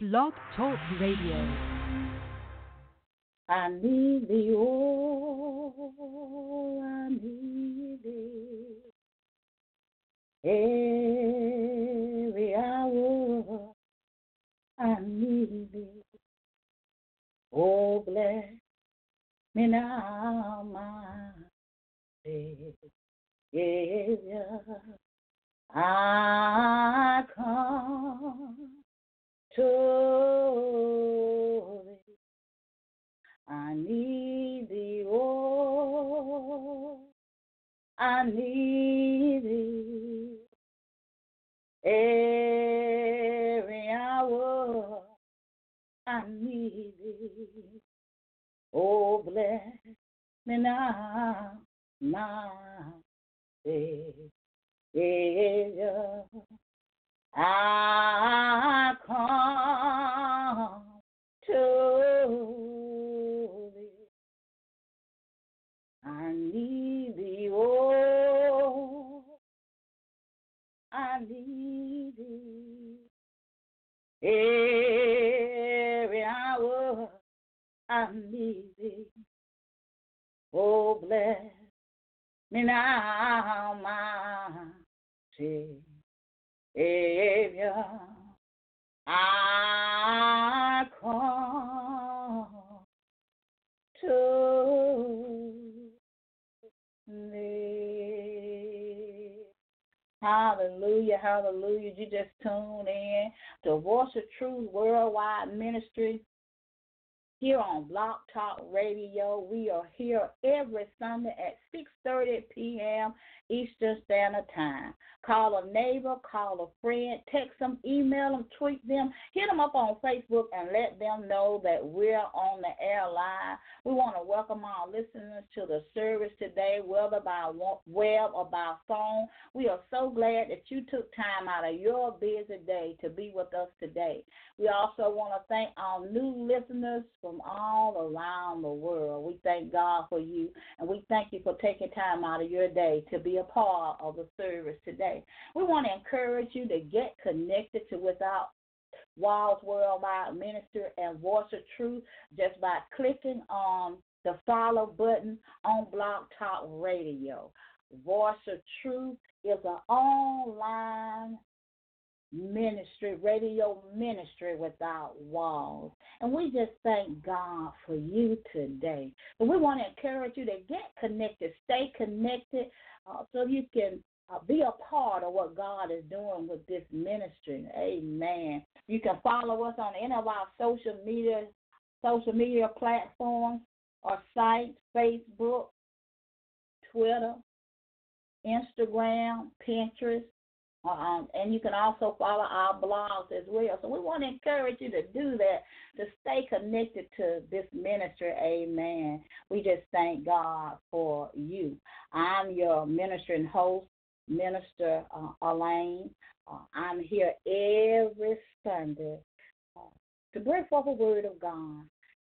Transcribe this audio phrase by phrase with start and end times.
[0.00, 1.34] Blog Talk Radio.
[3.48, 5.82] I need thee, oh,
[6.84, 8.76] I need thee.
[12.28, 13.74] Every hour
[14.78, 16.04] I need thee.
[17.52, 18.44] Oh, bless
[19.56, 21.32] me now, my
[23.52, 24.60] Savior.
[25.74, 28.67] I come
[29.58, 29.64] to
[32.06, 32.14] thee.
[33.48, 37.00] I need thee, oh,
[37.98, 40.36] I need thee.
[41.84, 45.02] Every hour
[46.06, 47.80] I need thee.
[48.72, 49.62] Oh, bless
[50.46, 51.58] me now,
[52.00, 52.48] my
[53.64, 54.14] Savior.
[57.40, 60.82] I come
[61.46, 63.70] to.
[66.04, 69.22] I need oh,
[70.92, 72.14] I need.
[74.20, 77.08] Every hour
[77.88, 79.06] I need.
[80.52, 81.38] Oh, bless
[82.50, 84.48] me now, my
[85.36, 85.97] Savior.
[86.78, 87.74] Savior,
[89.08, 92.46] I come
[94.00, 95.62] to
[97.08, 97.88] thee.
[100.22, 101.92] Hallelujah, hallelujah.
[101.96, 103.32] You just tune in
[103.64, 106.22] to Voice of Truth Worldwide Ministry
[107.40, 109.44] here on Blog Talk Radio.
[109.50, 111.56] We are here every Sunday at
[112.06, 113.14] 6:30 p.m.
[113.50, 114.94] Eastern Standard Time.
[115.26, 119.74] Call a neighbor, call a friend, text them, email them, tweet them, hit them up
[119.74, 123.58] on Facebook, and let them know that we're on the air live.
[123.84, 127.50] We want to welcome our listeners to the service today, whether by
[127.86, 129.26] web or by phone.
[129.52, 133.32] We are so glad that you took time out of your busy day to be
[133.34, 134.24] with us today.
[134.56, 139.26] We also want to thank our new listeners from all around the world.
[139.26, 140.48] We thank God for you,
[140.78, 143.98] and we thank you for taking time out of your day to be a part
[144.00, 145.24] of the service today.
[145.54, 148.50] We want to encourage you to get connected to Without
[149.16, 152.02] Walls Worldwide Minister and Voice of Truth
[152.36, 157.50] just by clicking on the follow button on Blog Talk Radio.
[158.04, 161.38] Voice of Truth is an online
[162.32, 165.92] ministry, radio ministry without walls.
[166.20, 169.10] And we just thank God for you today.
[169.40, 172.66] And we want to encourage you to get connected, stay connected,
[173.06, 174.00] uh, so you can
[174.30, 177.66] uh, be a part of what God is doing with this ministry.
[177.76, 178.62] Amen.
[178.86, 181.44] You can follow us on any of our social media
[182.02, 183.60] social media platforms
[184.02, 185.66] or sites, Facebook,
[186.92, 187.34] Twitter,
[188.46, 190.22] Instagram, Pinterest,
[190.88, 193.78] um, and you can also follow our blogs as well.
[193.82, 195.64] So we want to encourage you to do that,
[195.96, 198.32] to stay connected to this ministry.
[198.40, 199.22] Amen.
[199.50, 201.76] We just thank God for you.
[202.12, 203.86] I'm your ministering host,
[204.28, 206.10] Minister uh, Elaine.
[206.50, 209.18] Uh, I'm here every Sunday
[209.76, 209.80] uh,
[210.34, 211.84] to bring forth the word of God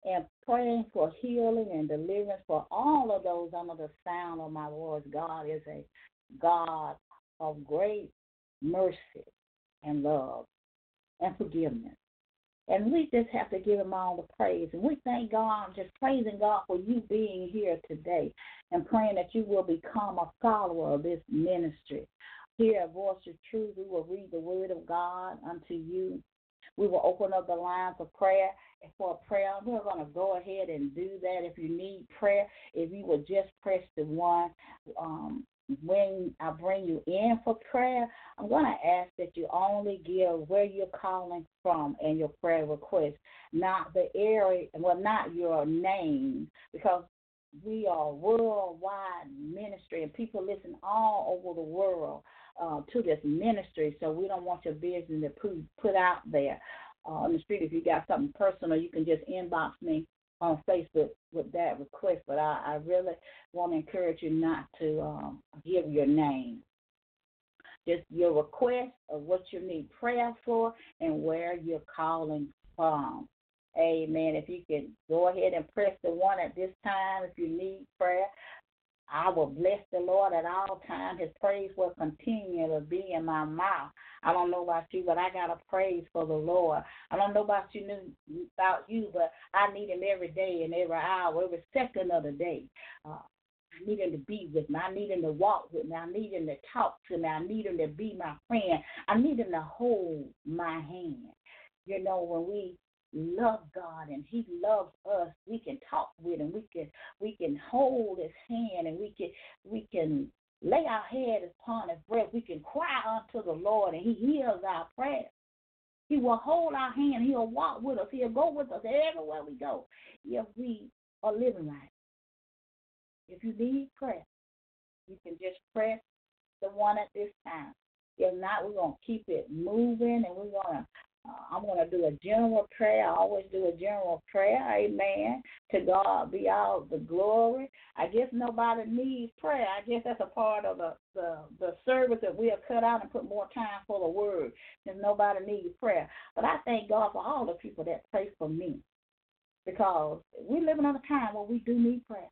[0.04, 4.68] and praying for healing and deliverance for all of those under the sound of my
[4.68, 5.02] voice.
[5.12, 5.84] God is a
[6.40, 6.96] God
[7.40, 8.10] of great
[8.62, 8.96] mercy
[9.82, 10.46] and love
[11.20, 11.94] and forgiveness.
[12.68, 14.68] And we just have to give him all the praise.
[14.74, 18.30] And we thank God, just praising God for you being here today
[18.72, 22.06] and praying that you will become a follower of this ministry.
[22.58, 26.22] Here at Voice of Truth, we will read the word of God unto you.
[26.76, 28.50] We will open up the lines of prayer
[28.82, 29.52] and for prayer.
[29.64, 31.44] We're going to go ahead and do that.
[31.44, 34.50] If you need prayer, if you would just press the one
[35.00, 35.44] um,
[35.82, 38.08] when I bring you in for prayer,
[38.38, 42.64] I'm going to ask that you only give where you're calling from and your prayer
[42.64, 43.16] request,
[43.52, 47.04] not the area, well, not your name, because
[47.64, 52.22] we are worldwide ministry and people listen all over the world
[52.60, 56.60] uh, to this ministry, so we don't want your business to put, out there
[57.06, 57.62] uh, on the street.
[57.62, 60.06] If you got something personal, you can just inbox me
[60.40, 63.14] on Facebook with that request, but I, I really
[63.52, 66.58] want to encourage you not to um, give your name.
[67.86, 73.28] Just your request of what you need prayer for and where you're calling from.
[73.78, 74.34] Amen.
[74.34, 77.86] If you can go ahead and press the one at this time if you need
[77.98, 78.26] prayer.
[79.12, 81.20] I will bless the Lord at all times.
[81.20, 83.90] His praise will continue to be in my mouth.
[84.22, 86.82] I don't know about you, but I got a praise for the Lord.
[87.10, 87.86] I don't know about you,
[88.56, 92.32] about you, but I need Him every day and every hour, every second of the
[92.32, 92.64] day.
[93.04, 93.18] Uh,
[93.72, 94.78] I need him to be with me.
[94.78, 95.94] I need him to walk with me.
[95.94, 97.28] I need him to talk to me.
[97.28, 98.82] I need him to be my friend.
[99.06, 101.26] I need him to hold my hand.
[101.86, 102.76] You know, when we
[103.12, 106.52] love God and He loves us, we can talk with Him.
[106.52, 106.90] We can
[107.20, 109.30] we can hold His hand and we can
[109.64, 110.28] we can
[110.62, 112.32] lay our head upon His breast.
[112.32, 115.26] We can cry unto the Lord and He hears our prayers.
[116.08, 117.26] He will hold our hand.
[117.26, 118.08] He'll walk with us.
[118.10, 119.86] He'll go with us everywhere we go
[120.24, 120.88] if we
[121.22, 121.90] are living right.
[123.28, 124.24] If you need prayer,
[125.06, 125.98] you can just press
[126.62, 127.74] the one at this time.
[128.16, 130.86] If not, we're going to keep it moving and we're going to
[131.28, 133.06] Uh, I'm going to do a general prayer.
[133.06, 134.60] I always do a general prayer.
[134.76, 135.42] Amen.
[135.72, 137.70] To God be all the glory.
[137.96, 139.66] I guess nobody needs prayer.
[139.66, 143.02] I guess that's a part of the, the, the service that we have cut out
[143.02, 144.52] and put more time for the word.
[144.84, 146.08] Because nobody needs prayer.
[146.34, 148.78] But I thank God for all the people that pray for me.
[149.66, 152.30] Because we're living in a time where we do need prayer.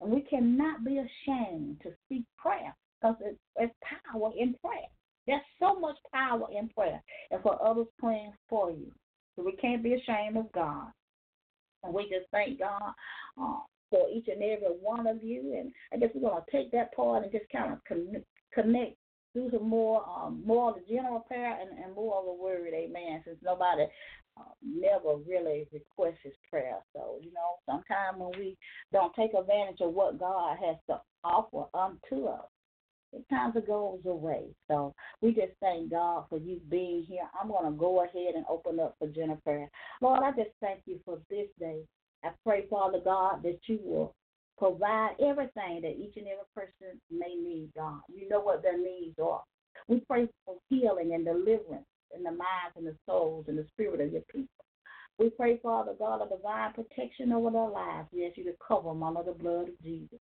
[0.00, 3.16] And we cannot be ashamed to speak prayer because
[3.56, 3.74] it's
[4.12, 4.88] power in prayer.
[5.28, 8.90] There's so much power in prayer and for others praying for you.
[9.36, 10.86] So we can't be ashamed of God.
[11.84, 12.92] And we just thank God
[13.40, 13.58] uh,
[13.90, 15.54] for each and every one of you.
[15.56, 18.96] And I guess we're going to take that part and just kind of connect, connect
[19.34, 22.72] do some more, um, more of the general prayer and, and more of the word,
[22.72, 23.84] amen, since nobody
[24.38, 26.78] uh, never really requests his prayer.
[26.94, 28.56] So, you know, sometimes when we
[28.94, 32.46] don't take advantage of what God has to offer unto us,
[33.12, 34.44] it goes away.
[34.68, 37.28] So we just thank God for you being here.
[37.40, 39.68] I'm going to go ahead and open up for Jennifer.
[40.00, 41.80] Lord, I just thank you for this day.
[42.24, 44.14] I pray, Father God, that you will
[44.58, 48.00] provide everything that each and every person may need, God.
[48.08, 49.42] You know what their needs are.
[49.86, 54.00] We pray for healing and deliverance in the minds and the souls and the spirit
[54.00, 54.48] of your people.
[55.18, 58.08] We pray, Father God, a divine protection over their lives.
[58.12, 60.18] We ask you to cover them under the blood of Jesus.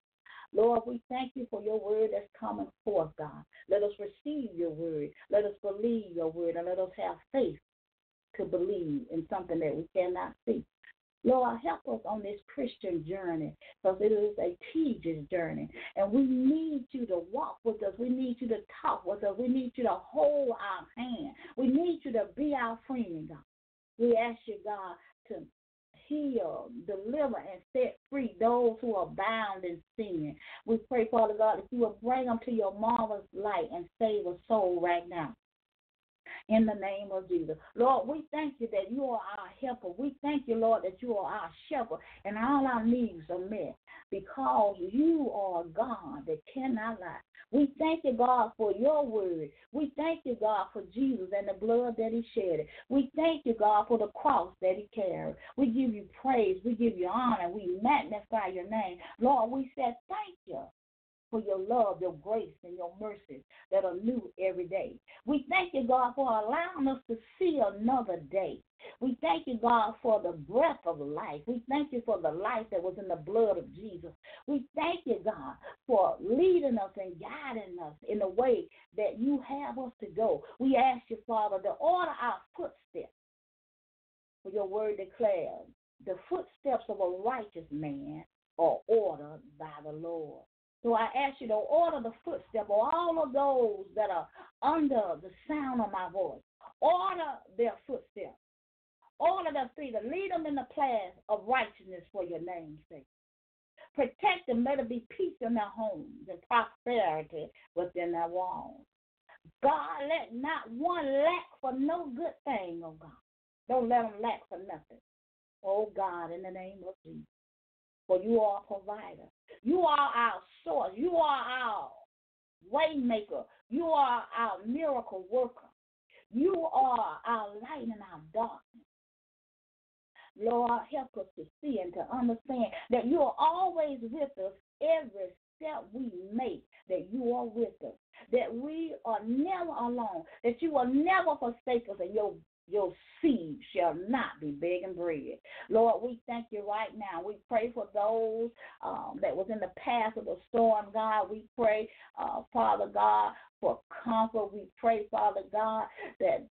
[0.53, 3.43] Lord, we thank you for your word that's coming forth, God.
[3.69, 5.09] Let us receive your word.
[5.29, 7.59] Let us believe your word, and let us have faith
[8.37, 10.63] to believe in something that we cannot see.
[11.23, 13.53] Lord, help us on this Christian journey
[13.83, 15.67] because it is a tedious journey.
[15.95, 17.93] And we need you to walk with us.
[17.97, 19.35] We need you to talk with us.
[19.37, 21.33] We need you to hold our hand.
[21.57, 23.37] We need you to be our friend, God.
[23.97, 24.95] We ask you, God,
[25.27, 25.43] to
[26.07, 30.35] heal, deliver, and set free those who are bound in sin.
[30.65, 34.25] We pray, Father God, that you will bring them to your marvelous light and save
[34.25, 35.35] a soul right now
[36.49, 37.57] in the name of Jesus.
[37.75, 39.89] Lord, we thank you that you are our helper.
[39.97, 43.75] We thank you, Lord, that you are our shepherd and all our needs are met
[44.11, 47.17] because you are God that cannot lie.
[47.51, 49.49] We thank you, God, for your word.
[49.71, 52.65] We thank you, God, for Jesus and the blood that he shed.
[52.89, 55.35] We thank you, God, for the cross that he carried.
[55.55, 56.57] We give you praise.
[56.65, 57.49] We give you honor.
[57.49, 58.97] We magnify your name.
[59.19, 60.61] Lord, we said thank you
[61.29, 64.93] for your love, your grace, and your mercy that are new every day.
[65.25, 68.59] We thank you, God, for allowing us to see another day.
[68.99, 71.41] We thank you, God, for the breath of life.
[71.45, 74.11] We thank you for the life that was in the blood of Jesus.
[74.45, 79.43] We thank you, God, for leading us and guiding us in the way that you
[79.47, 80.43] have us to go.
[80.59, 83.13] We ask you, Father, to order our footsteps.
[84.43, 85.67] For your word declares
[86.05, 88.23] the footsteps of a righteous man
[88.57, 90.43] are ordered by the Lord.
[90.87, 94.25] So I ask you to order the footstep of all of those that are
[94.61, 96.39] under the sound of my voice.
[96.79, 98.39] Order their footsteps.
[99.19, 103.05] Order their feet and lead them in the path of righteousness for your name's sake.
[103.95, 104.63] Protect them.
[104.63, 108.79] Let it be peace in their homes and prosperity within their walls.
[109.61, 113.11] God, let not one lack for no good thing, oh God.
[113.67, 115.03] Don't let them lack for nothing.
[115.65, 117.27] Oh God, in the name of Jesus
[118.07, 119.27] for you are a provider.
[119.63, 120.91] You are our source.
[120.95, 121.89] You are our
[122.73, 123.43] waymaker.
[123.69, 125.67] You are our miracle worker.
[126.31, 128.61] You are our light in our darkness.
[130.39, 135.33] Lord, help us to see and to understand that you are always with us every
[135.55, 137.95] step we make, that you are with us,
[138.31, 142.33] that we are never alone, that you will never forsake us, and your
[142.69, 142.93] your
[143.77, 145.37] shall not be begging bread.
[145.69, 147.25] Lord, we thank you right now.
[147.25, 148.49] We pray for those
[148.81, 151.29] um, that was in the path of the storm, God.
[151.29, 154.53] We pray, uh, Father God, for comfort.
[154.53, 155.85] We pray, Father God,
[156.19, 156.47] that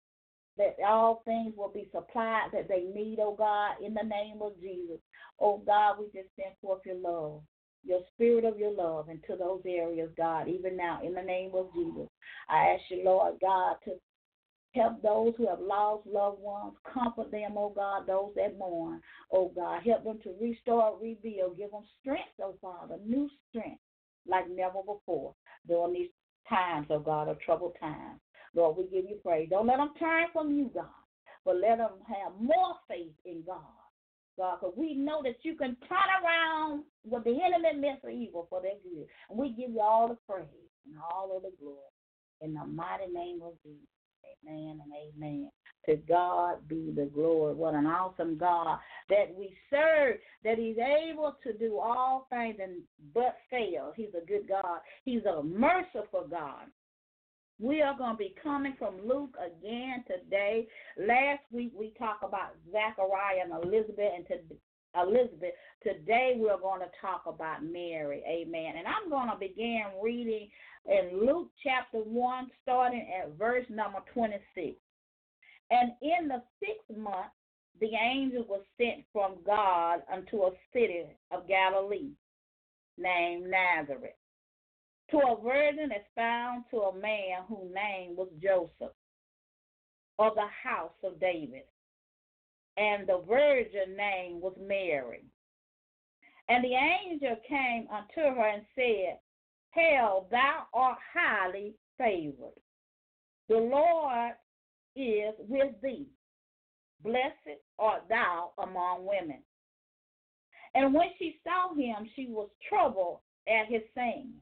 [0.57, 4.53] that all things will be supplied that they need, oh God, in the name of
[4.61, 4.99] Jesus.
[5.39, 7.41] Oh God, we just send forth your love.
[7.83, 11.67] your spirit of your love into those areas, God, even now, in the name of
[11.73, 12.09] Jesus.
[12.49, 13.91] I ask you, Lord God, to
[14.75, 19.01] help those who have lost loved ones, comfort them, oh God, those that mourn,
[19.31, 19.81] oh God.
[19.85, 23.79] Help them to restore, rebuild, give them strength, oh Father, new strength
[24.27, 25.33] like never before
[25.67, 26.09] during these
[26.49, 28.19] times, oh God, of troubled times.
[28.53, 29.49] Lord, we give you praise.
[29.49, 30.85] Don't let them turn from you, God,
[31.43, 33.59] but let them have more faith in God.
[34.37, 38.47] God, because we know that you can turn around what the enemy meant for evil
[38.49, 39.07] for their good.
[39.29, 40.47] And we give you all the praise
[40.85, 41.79] and all of the glory.
[42.41, 43.94] In the mighty name of Jesus.
[44.47, 45.51] Amen and amen.
[45.87, 47.53] To God be the glory.
[47.53, 52.81] What an awesome God that we serve, that He's able to do all things and
[53.13, 53.93] but fail.
[53.95, 54.79] He's a good God.
[55.03, 56.65] He's a merciful God.
[57.59, 60.67] We are going to be coming from Luke again today.
[60.97, 64.27] Last week we talked about Zachariah and Elizabeth, and
[65.01, 65.53] Elizabeth.
[65.83, 68.23] Today we're going to talk about Mary.
[68.27, 68.73] Amen.
[68.77, 70.49] And I'm going to begin reading
[70.85, 74.77] in Luke chapter 1, starting at verse number 26.
[75.71, 77.31] And in the sixth month,
[77.81, 82.11] the angel was sent from God unto a city of Galilee
[82.97, 84.15] named Nazareth
[85.11, 88.95] to a virgin is found to a man whose name was Joseph
[90.17, 91.63] of the house of David.
[92.77, 95.23] And the virgin name was Mary.
[96.49, 99.19] And the angel came unto her and said,
[99.73, 102.53] Hail, thou art highly favored.
[103.49, 104.33] The Lord
[104.95, 106.07] is with thee.
[107.03, 109.41] Blessed art thou among women.
[110.73, 114.33] And when she saw him, she was troubled at his saying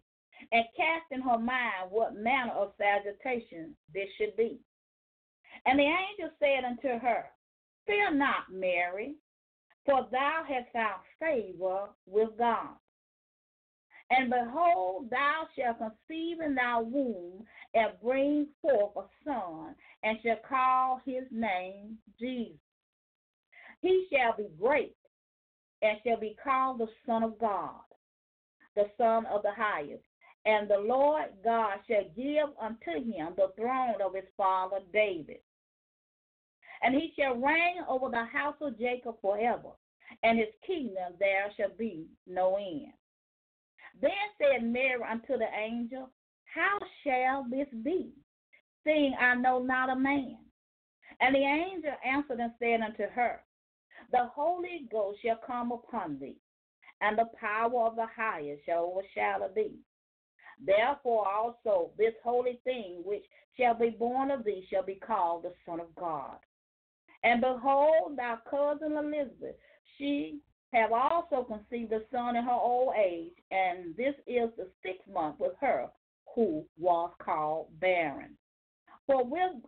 [0.52, 4.60] and cast in her mind what manner of salutation this should be.
[5.66, 7.26] And the angel said unto her,
[7.86, 9.16] Fear not, Mary,
[9.86, 12.76] for thou hast found favor with God.
[14.10, 20.40] And behold, thou shalt conceive in thy womb and bring forth a son, and shall
[20.48, 22.58] call his name Jesus.
[23.82, 24.96] He shall be great,
[25.82, 27.82] and shall be called the Son of God,
[28.76, 30.04] the Son of the Highest.
[30.46, 35.40] And the Lord God shall give unto him the throne of his father David.
[36.84, 39.70] And he shall reign over the house of Jacob forever,
[40.22, 42.94] and his kingdom there shall be no end.
[44.02, 46.10] Then said Mary unto the angel,
[46.54, 48.12] How shall this be,
[48.84, 50.38] seeing I know not a man?
[51.22, 53.42] And the angel answered and said unto her,
[54.12, 56.38] The Holy Ghost shall come upon thee,
[57.02, 59.80] and the power of the highest shall overshadow thee.
[60.60, 63.24] Therefore also this holy thing which
[63.58, 66.38] shall be born of thee shall be called the Son of God.
[67.24, 69.56] And behold, thy cousin Elizabeth,
[69.98, 70.40] she
[70.74, 75.36] have also conceived a son in her old age, and this is the sixth month
[75.40, 75.88] with her
[76.36, 78.36] who was called barren.
[79.06, 79.64] For with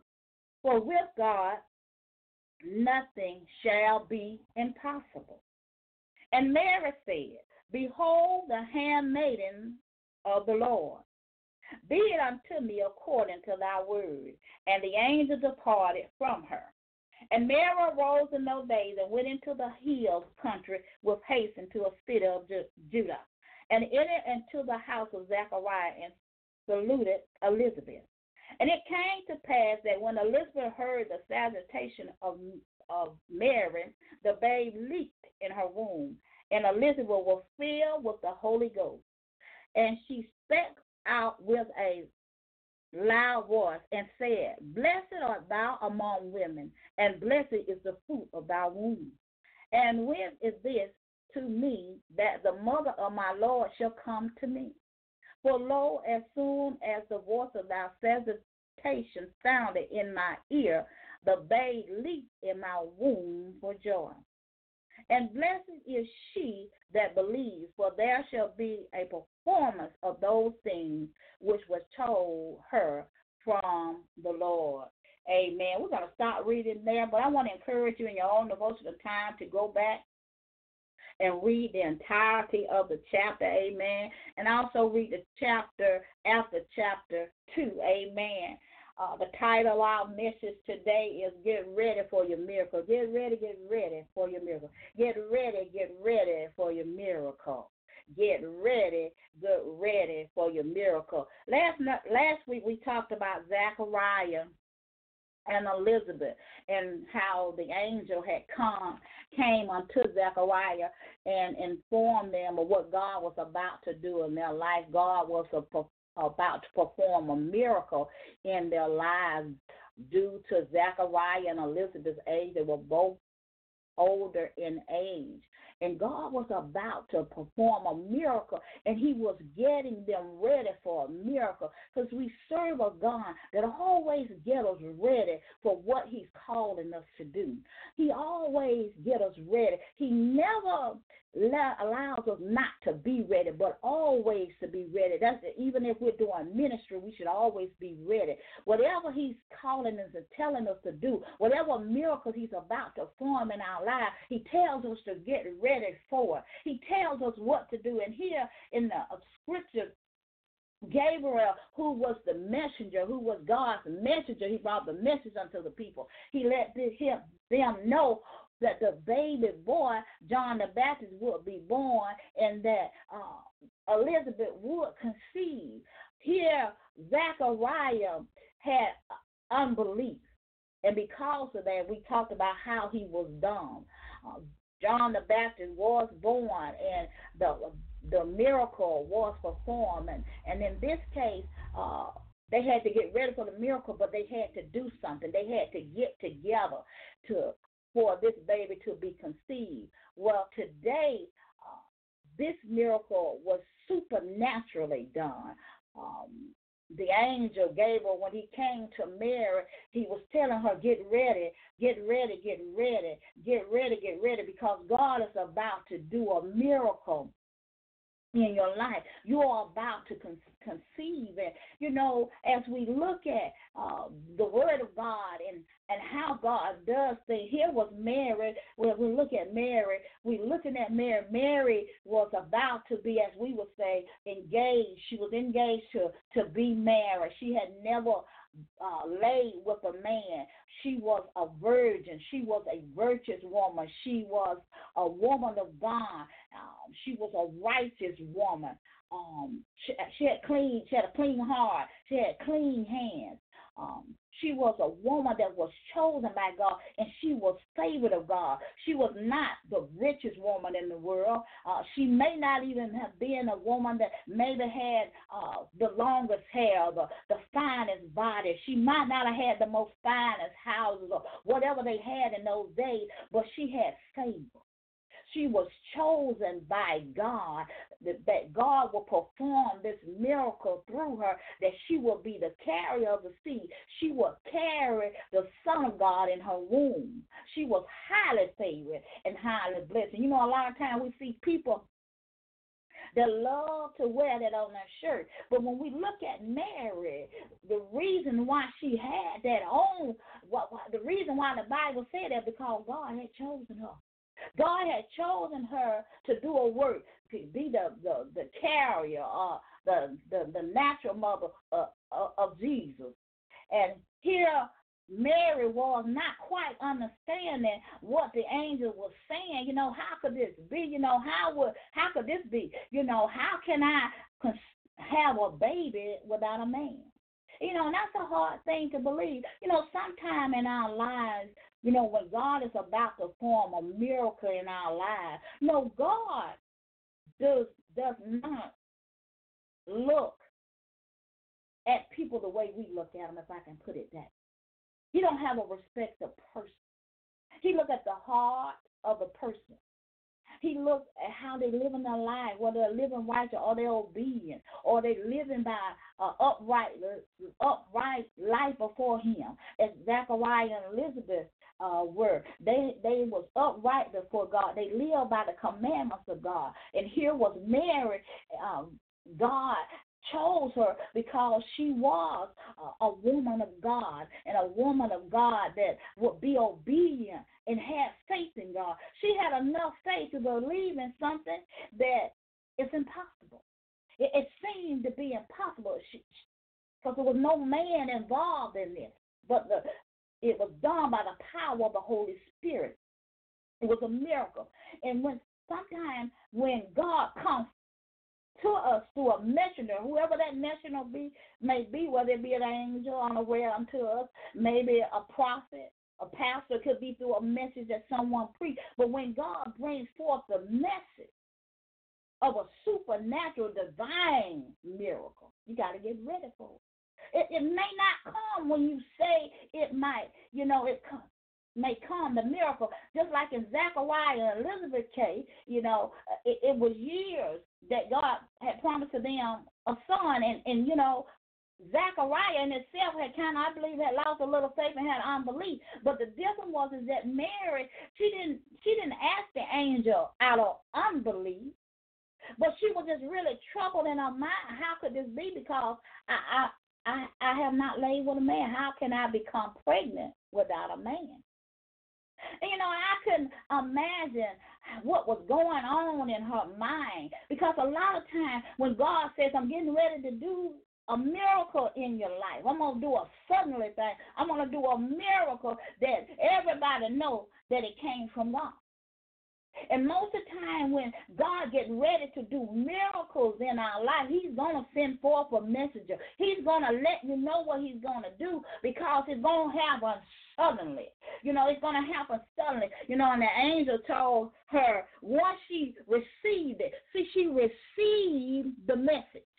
[0.62, 1.58] for with God
[2.66, 5.42] nothing shall be impossible.
[6.32, 7.40] And Mary said,
[7.72, 9.76] Behold the handmaiden
[10.26, 11.02] of the Lord.
[11.90, 14.34] Be it unto me according to thy word.
[14.68, 16.64] And the angel departed from her.
[17.32, 21.86] And Mary arose in those days and went into the hills country with haste into
[21.86, 22.48] a city of
[22.92, 23.20] Judah,
[23.72, 26.14] and entered into the house of Zechariah and
[26.66, 28.04] saluted Elizabeth.
[28.60, 32.40] And it came to pass that when Elizabeth heard the salutation of,
[32.90, 33.86] of Mary,
[34.24, 36.16] the babe leaped in her womb,
[36.52, 39.04] and Elizabeth was filled with the Holy Ghost.
[39.76, 42.06] And she spake out with a
[42.96, 48.48] loud voice and said, Blessed art thou among women, and blessed is the fruit of
[48.48, 49.12] thy womb.
[49.72, 50.90] And when is this
[51.34, 54.72] to me that the mother of my Lord shall come to me?
[55.44, 60.86] For lo, as soon as the voice of thy salutation sounded in my ear,
[61.26, 64.12] the babe leaped in my womb for joy.
[65.10, 71.10] And blessed is she that believes, for there shall be a performance of those things
[71.40, 73.06] which was told her
[73.44, 74.88] from the Lord.
[75.30, 75.78] Amen.
[75.80, 78.48] We're going to stop reading there, but I want to encourage you in your own
[78.48, 80.02] devotional time to go back
[81.20, 83.46] and read the entirety of the chapter.
[83.46, 84.10] Amen.
[84.38, 87.72] And also read the chapter after chapter 2.
[87.82, 88.58] Amen.
[88.98, 92.82] Uh, the title of our message today is Get Ready for Your Miracle.
[92.88, 94.72] Get ready, get ready for your miracle.
[94.98, 97.72] Get ready, get ready for your miracle.
[98.16, 99.12] Get ready,
[99.42, 101.28] get ready for your miracle.
[101.50, 104.46] Last last week we talked about Zechariah
[105.48, 106.36] and Elizabeth,
[106.70, 109.00] and how the angel had come
[109.36, 110.90] came unto Zechariah
[111.26, 114.86] and informed them of what God was about to do in their life.
[114.94, 115.62] God was a,
[116.18, 118.10] about to perform a miracle
[118.44, 119.54] in their lives
[120.12, 122.54] due to Zechariah and Elizabeth's age.
[122.54, 123.18] They were both
[123.98, 125.42] older in age.
[125.82, 131.06] And God was about to perform a miracle, and He was getting them ready for
[131.06, 136.28] a miracle because we serve a God that always get us ready for what He's
[136.48, 137.56] calling us to do.
[137.98, 139.76] He always get us ready.
[139.98, 140.96] He never
[141.36, 145.16] allows us not to be ready, but always to be ready.
[145.20, 148.36] That's even if we're doing ministry, we should always be ready.
[148.66, 153.52] Whatever He's calling us and telling us to do, whatever miracles He's about to form
[153.52, 156.44] in our lives, He tells us to get ready for.
[156.64, 158.02] He tells us what to do.
[158.06, 159.02] And here in the
[159.42, 159.94] scripture,
[160.92, 165.70] Gabriel, who was the messenger, who was God's messenger, he brought the message unto the
[165.70, 166.08] people.
[166.32, 166.76] He let
[167.50, 168.22] them know
[168.62, 174.90] that the baby boy, John the Baptist, would be born and that uh, Elizabeth would
[175.00, 175.82] conceive.
[176.20, 176.72] Here,
[177.10, 178.22] Zachariah
[178.60, 178.90] had
[179.52, 180.18] unbelief.
[180.84, 183.86] And because of that, we talked about how he was dumb.
[184.26, 184.40] Uh,
[184.82, 187.08] John the Baptist was born, and
[187.40, 187.72] the
[188.12, 190.10] the miracle was performed.
[190.10, 191.44] And, and in this case,
[191.76, 192.10] uh,
[192.52, 195.32] they had to get ready for the miracle, but they had to do something.
[195.32, 196.86] They had to get together
[197.28, 197.52] to
[197.96, 199.88] for this baby to be conceived.
[200.18, 201.22] Well, today,
[201.66, 201.80] uh,
[202.38, 205.56] this miracle was supernaturally done.
[205.98, 206.52] Um,
[206.98, 211.98] the angel Gabriel, when he came to Mary, he was telling her, Get ready, get
[212.08, 217.30] ready, get ready, get ready, get ready, because God is about to do a miracle
[218.44, 219.04] in your life.
[219.24, 221.38] You are about to con- conceive.
[221.38, 224.06] And, you know, as we look at uh,
[224.38, 228.56] the Word of God and, and how God does things, here was Mary.
[228.76, 231.24] When we look at Mary, we're looking at Mary.
[231.32, 235.00] Mary was about to be, as we would say, engaged.
[235.10, 237.32] She was engaged to, to be married.
[237.40, 238.14] She had never
[238.82, 240.46] uh, laid with a man.
[240.82, 242.20] She was a virgin.
[242.32, 243.88] She was a virtuous woman.
[244.04, 244.58] She was
[244.96, 246.26] a woman of God.
[246.54, 248.76] Um, she was a righteous woman.
[249.12, 250.84] Um, she, she had clean.
[250.90, 251.88] She had a clean heart.
[252.10, 253.40] She had clean hands.
[253.78, 254.04] Um,
[254.42, 258.60] she was a woman that was chosen by God, and she was favored of God.
[258.86, 261.44] She was not the richest woman in the world.
[261.66, 266.44] Uh, she may not even have been a woman that maybe had uh, the longest
[266.52, 268.60] hair, the, the finest body.
[268.66, 272.70] She might not have had the most finest houses or whatever they had in those
[272.76, 274.65] days, but she had favor.
[275.36, 277.66] She was chosen by God,
[278.06, 283.24] that, God will perform this miracle through her, that she will be the carrier of
[283.24, 283.68] the seed.
[284.00, 287.22] She will carry the Son of God in her womb.
[287.54, 290.14] She was highly favored and highly blessed.
[290.14, 291.84] And you know, a lot of times we see people
[293.16, 295.28] that love to wear that on their shirt.
[295.50, 297.28] But when we look at Mary,
[297.68, 300.16] the reason why she had that on,
[300.92, 303.96] the reason why the Bible said that because God had chosen her.
[304.58, 309.58] God had chosen her to do a work, to be the, the, the carrier, uh,
[309.86, 313.14] the, the, the natural mother uh, uh, of Jesus.
[313.72, 314.68] And here,
[315.10, 319.66] Mary was not quite understanding what the angel was saying.
[319.68, 320.80] You know, how could this be?
[320.80, 322.72] You know, how would how could this be?
[322.90, 324.10] You know, how can I
[324.98, 326.98] have a baby without a man?
[327.62, 329.44] You know, and that's a hard thing to believe.
[329.62, 331.50] You know, sometime in our lives,
[331.86, 336.56] you know, when God is about to form a miracle in our lives, no, God
[337.40, 338.74] does does not
[339.86, 340.34] look
[341.88, 344.18] at people the way we look at them, if I can put it that.
[344.18, 344.32] Way.
[345.12, 346.72] He don't have a respect of person.
[347.62, 349.78] He look at the heart of the person.
[350.62, 353.90] He looks at how they live in their life, whether they're living right or they're
[353.90, 355.78] obedient, or they're living by
[356.20, 356.94] uh, upright,
[357.62, 359.56] upright life before Him.
[359.80, 361.48] As Zachariah and Elizabeth
[361.80, 364.74] uh, were, they they was upright before God.
[364.76, 366.72] They lived by the commandments of God.
[366.94, 368.22] And here was Mary.
[368.64, 369.00] Um,
[369.40, 369.76] God
[370.32, 372.50] chose her because she was
[373.02, 378.12] a, woman of God and a woman of God that would be obedient and have
[378.28, 378.96] faith in God.
[379.22, 381.60] She had enough faith to believe in something
[382.00, 382.34] that
[382.78, 383.64] is impossible.
[384.20, 389.12] It, it seemed to be impossible because there was no man involved in this,
[389.48, 389.84] but the,
[390.46, 392.98] it was done by the power of the Holy Spirit.
[393.82, 394.70] It was a miracle.
[395.04, 397.68] And when sometimes when God comes
[398.62, 402.64] to us through a messenger, whoever that messenger be may be, whether it be an
[402.64, 408.06] angel unaware unto us, maybe a prophet, a pastor could be through a message that
[408.08, 408.80] someone preached.
[408.98, 411.34] But when God brings forth the message
[412.42, 416.82] of a supernatural divine miracle, you got to get ready for it.
[417.34, 417.48] It.
[417.50, 420.30] It may not come when you say it might.
[420.52, 421.02] You know, it
[421.76, 422.90] may come, the miracle.
[423.16, 427.60] Just like in Zachariah and Elizabeth case, you know, uh, it, it was years
[427.90, 431.26] that God had promised to them a son, and and you know,
[431.92, 435.22] Zachariah in itself had kind of, I believe, had lost a little faith and had
[435.22, 435.82] unbelief.
[436.04, 440.60] But the difference was is that Mary, she didn't, she didn't ask the angel out
[440.60, 441.76] of unbelief,
[442.58, 444.72] but she was just really troubled in her mind.
[444.72, 445.52] How could this be?
[445.54, 445.98] Because
[446.30, 446.62] I, I,
[447.06, 448.70] I, I have not laid with a man.
[448.70, 451.42] How can I become pregnant without a man?
[452.62, 454.54] You know, I couldn't imagine
[455.04, 459.52] what was going on in her mind because a lot of times when God says,
[459.56, 460.72] I'm getting ready to do
[461.10, 462.66] a miracle in your life.
[462.68, 464.14] I'm gonna do a suddenly thing.
[464.38, 468.74] I'm gonna do a miracle that everybody know that it came from God.
[469.90, 474.30] And most of the time, when God gets ready to do miracles in our life,
[474.30, 476.18] He's going to send forth a messenger.
[476.38, 479.78] He's going to let you know what He's going to do because it's going to
[479.78, 480.22] happen
[480.56, 481.10] suddenly.
[481.44, 482.88] You know, it's going to happen suddenly.
[483.08, 488.96] You know, and the angel told her once she received it, see, she received the
[488.96, 489.50] message.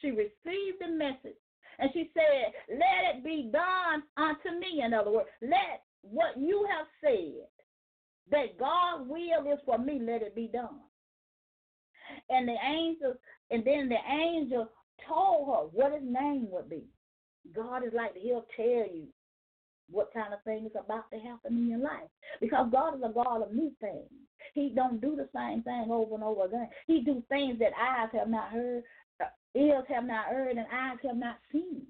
[0.00, 1.38] She received the message.
[1.78, 4.82] And she said, Let it be done unto me.
[4.84, 7.46] In other words, let what you have said,
[8.30, 10.80] that God will is for me, let it be done.
[12.30, 13.14] And the angel,
[13.50, 14.68] and then the angel
[15.08, 16.84] told her what his name would be.
[17.54, 19.06] God is like he'll tell you
[19.90, 22.08] what kind of thing is about to happen in your life.
[22.40, 24.10] Because God is a God of new things.
[24.54, 26.68] He don't do the same thing over and over again.
[26.86, 28.82] He do things that eyes have not heard,
[29.20, 31.86] uh, ears have not heard, and eyes have not seen.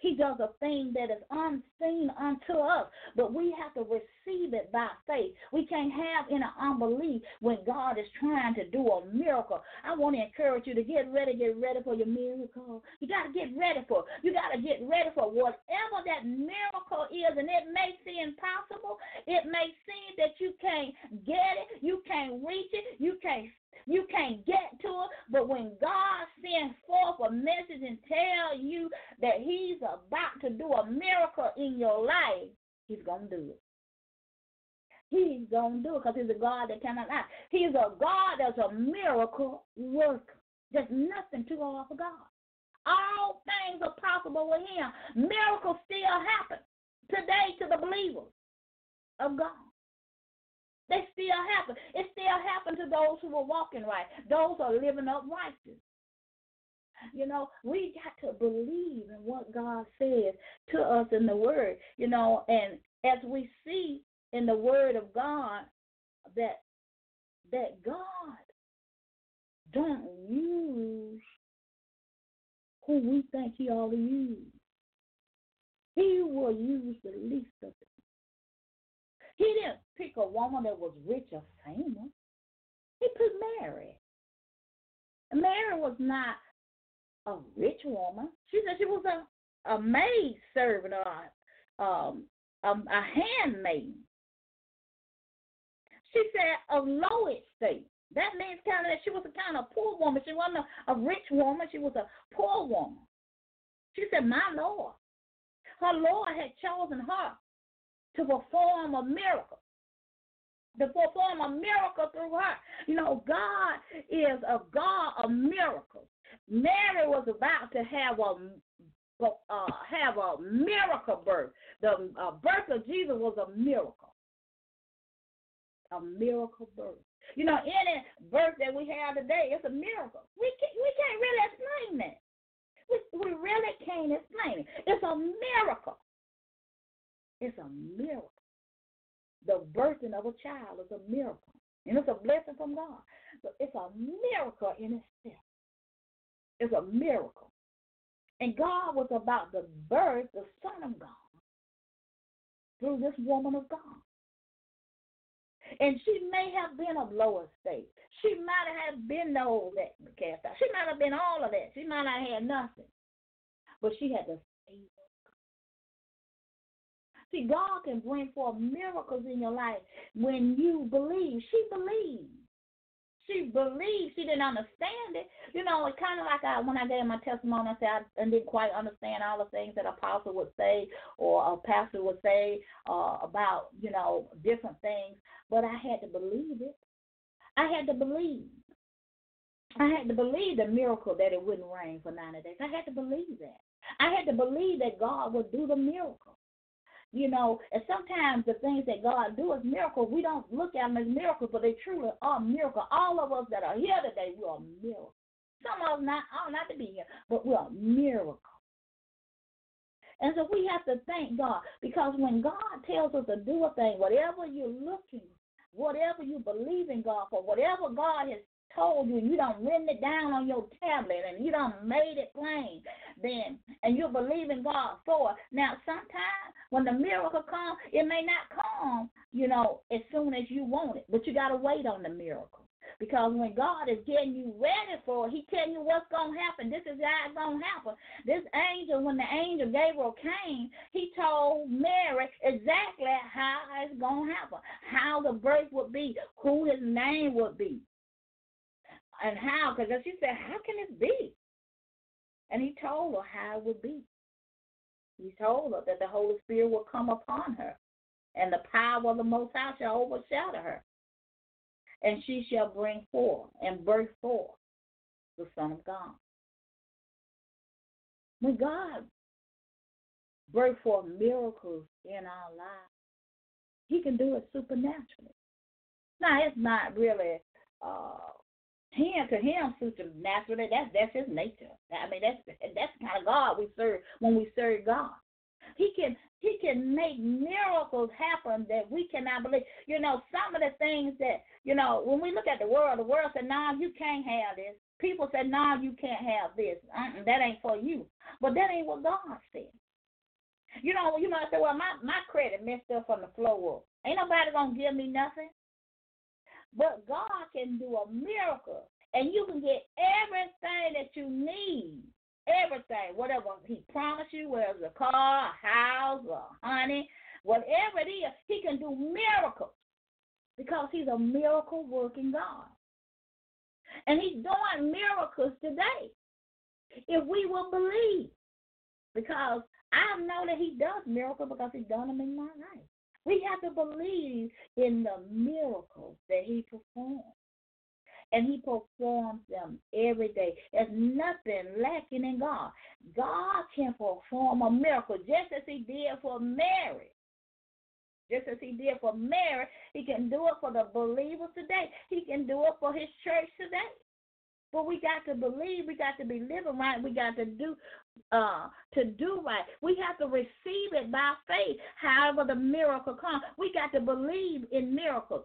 [0.00, 4.70] He does a thing that is unseen unto us, but we have to receive it
[4.72, 5.32] by faith.
[5.52, 9.62] We can't have any unbelief when God is trying to do a miracle.
[9.84, 12.82] I want to encourage you to get ready, get ready for your miracle.
[13.00, 14.04] You got to get ready for.
[14.22, 18.98] You got to get ready for whatever that miracle is, and it may seem impossible.
[19.26, 20.94] It may seem that you can't
[21.26, 23.48] get it, you can't reach it, you can't
[23.86, 28.90] you can't get to it, but when God sends forth a message and tell you
[29.20, 32.48] that He's about to do a miracle in your life,
[32.88, 33.60] He's gonna do it.
[35.10, 37.24] He's gonna do it because He's a God that cannot lie.
[37.50, 40.38] He's a God that's a miracle worker.
[40.72, 42.26] There's nothing too hard for God.
[42.86, 45.28] All things are possible with Him.
[45.28, 46.58] Miracles still happen
[47.08, 48.32] today to the believers
[49.20, 49.73] of God.
[50.94, 51.74] They still happen.
[51.94, 54.06] It still happened to those who were walking right.
[54.30, 55.80] Those are living up righteous.
[57.12, 60.34] You know, we got to believe in what God says
[60.70, 61.76] to us in the Word.
[61.96, 64.02] You know, and as we see
[64.32, 65.64] in the Word of God
[66.36, 66.60] that
[67.50, 67.94] that God
[69.72, 71.20] don't use
[72.86, 74.38] who we think He ought to use.
[75.96, 77.93] He will use the least of it.
[79.36, 82.10] He didn't pick a woman that was rich or famous.
[83.00, 83.96] He picked Mary.
[85.32, 86.36] Mary was not
[87.26, 88.28] a rich woman.
[88.50, 92.24] She said she was a, a maid servant or um,
[92.62, 93.02] a, a
[93.42, 93.94] handmaid.
[96.12, 97.86] She said a low estate.
[98.14, 100.22] That means kind of that she was a kind of poor woman.
[100.24, 101.66] She wasn't a, a rich woman.
[101.72, 103.02] She was a poor woman.
[103.96, 104.94] She said, My Lord.
[105.80, 107.32] Her Lord had chosen her
[108.16, 109.58] to perform a miracle.
[110.80, 112.54] To perform a miracle through her.
[112.86, 113.78] You know, God
[114.10, 116.08] is a God of miracles.
[116.48, 118.34] Mary was about to have a
[119.22, 121.50] uh, have a miracle birth.
[121.80, 124.12] The uh, birth of Jesus was a miracle.
[125.92, 126.98] A miracle birth.
[127.36, 130.26] You know, any birth that we have today, it's a miracle.
[130.38, 132.18] We can't, we can't really explain that.
[132.90, 134.66] We, we really can't explain it.
[134.86, 135.98] It's a miracle.
[137.40, 138.30] It's a miracle.
[139.46, 141.38] The birthing of a child is a miracle.
[141.86, 143.00] And it's a blessing from God.
[143.42, 145.44] But it's a miracle in itself.
[146.60, 147.50] It's a miracle.
[148.40, 151.08] And God was about to birth the Son of God
[152.80, 153.80] through this woman of God.
[155.80, 157.88] And she may have been of lower state.
[158.22, 160.52] She might have been no that cast out.
[160.58, 161.70] She might have been all of that.
[161.74, 162.90] She might not have had nothing.
[163.82, 164.38] But she had the
[167.34, 169.78] See, God can bring forth miracles in your life
[170.14, 171.42] when you believe.
[171.50, 172.30] She believed.
[173.26, 174.14] She believed.
[174.14, 175.26] She didn't understand it.
[175.52, 178.24] You know, it's kind of like I, when I gave my testimony, I said I
[178.24, 180.86] didn't quite understand all the things that a apostle would say
[181.18, 185.16] or a pastor would say uh, about, you know, different things.
[185.50, 186.76] But I had to believe it.
[187.56, 188.46] I had to believe.
[189.80, 192.56] I had to believe the miracle that it wouldn't rain for 90 days.
[192.60, 193.58] I had to believe that.
[193.98, 196.36] I had to believe that God would do the miracle.
[197.14, 200.88] You know, and sometimes the things that God do as miracles, we don't look at
[200.88, 202.86] them as miracles, but they truly are miracles.
[202.90, 205.14] All of us that are here today, we are miracles.
[205.62, 208.38] Some of us not, are not to be here, but we are miracles.
[210.20, 213.74] And so we have to thank God because when God tells us to do a
[213.74, 215.28] thing, whatever you're looking,
[215.72, 218.42] whatever you believe in God for, whatever God has
[218.74, 222.16] told you and you don't written it down on your tablet and you don't made
[222.16, 222.82] it plain,
[223.22, 225.34] then and you believe in God for.
[225.52, 230.44] Now sometimes when the miracle comes, it may not come, you know, as soon as
[230.48, 232.60] you want it, but you gotta wait on the miracle.
[233.00, 236.70] Because when God is getting you ready for it, He telling you what's gonna happen.
[236.70, 237.94] This is how it's gonna happen.
[238.24, 244.58] This angel, when the angel Gabriel came, he told Mary exactly how it's gonna happen,
[244.88, 247.80] how the birth would be, who his name would be
[249.24, 251.32] and how, because she said, How can this be?
[252.50, 254.02] And he told her how it would be.
[255.16, 257.74] He told her that the Holy Spirit will come upon her,
[258.36, 260.82] and the power of the Most High shall overshadow her.
[262.02, 264.50] And she shall bring forth and birth forth
[265.38, 266.12] the Son of God.
[268.40, 269.04] When God
[270.52, 272.92] birth forth miracles in our lives,
[273.88, 275.34] He can do it supernaturally.
[276.20, 277.38] Now, it's not really
[277.82, 278.34] uh,
[278.94, 280.68] him to him supernaturally.
[280.70, 281.74] That's that's his nature.
[281.90, 285.10] I mean that's that's the kind of God we serve when we serve God.
[285.76, 289.62] He can he can make miracles happen that we cannot believe.
[289.86, 292.98] You know, some of the things that you know when we look at the world,
[292.98, 296.20] the world said, "No, nah, you can't have this." People said, "No, nah, you can't
[296.20, 296.78] have this.
[296.94, 298.06] Uh-uh, that ain't for you."
[298.40, 299.72] But that ain't what God said.
[300.82, 303.84] You know, you might say, "Well, my my credit messed up from the flow up.
[304.06, 305.50] Ain't nobody gonna give me nothing."
[306.76, 312.02] But God can do a miracle, and you can get everything that you need.
[312.46, 317.08] Everything, whatever He promised you, whether it's a car, a house, or honey,
[317.42, 319.70] whatever it is, He can do miracles
[320.58, 322.66] because He's a miracle working God.
[324.06, 326.10] And He's doing miracles today
[327.08, 328.28] if we will believe.
[329.14, 332.88] Because I know that He does miracles because He's done them in my life.
[333.24, 337.22] We have to believe in the miracles that He performs.
[338.32, 340.54] And He performs them every day.
[340.72, 342.70] There's nothing lacking in God.
[343.16, 347.10] God can perform a miracle just as He did for Mary.
[348.30, 351.90] Just as he did for Mary, he can do it for the believers today.
[352.08, 353.92] He can do it for his church today.
[354.72, 357.76] But we got to believe, we got to be living right, we got to do
[358.32, 359.64] uh to do right.
[359.82, 361.76] We have to receive it by faith.
[361.96, 363.42] However the miracle comes.
[363.58, 365.44] We got to believe in miracles.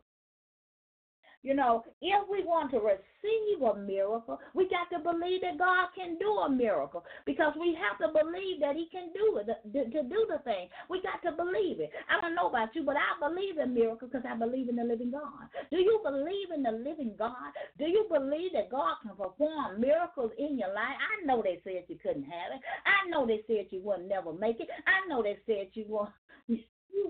[1.41, 5.87] You know, if we want to receive a miracle, we got to believe that God
[5.95, 10.03] can do a miracle because we have to believe that He can do it, to,
[10.03, 10.67] do the thing.
[10.89, 11.91] We got to believe it.
[12.11, 14.83] I don't know about you, but I believe in miracles because I believe in the
[14.83, 15.47] living God.
[15.71, 17.55] Do you believe in the living God?
[17.77, 20.99] Do you believe that God can perform miracles in your life?
[20.99, 22.61] I know they said you couldn't have it.
[22.83, 24.67] I know they said you would never make it.
[24.87, 26.11] I know they said you were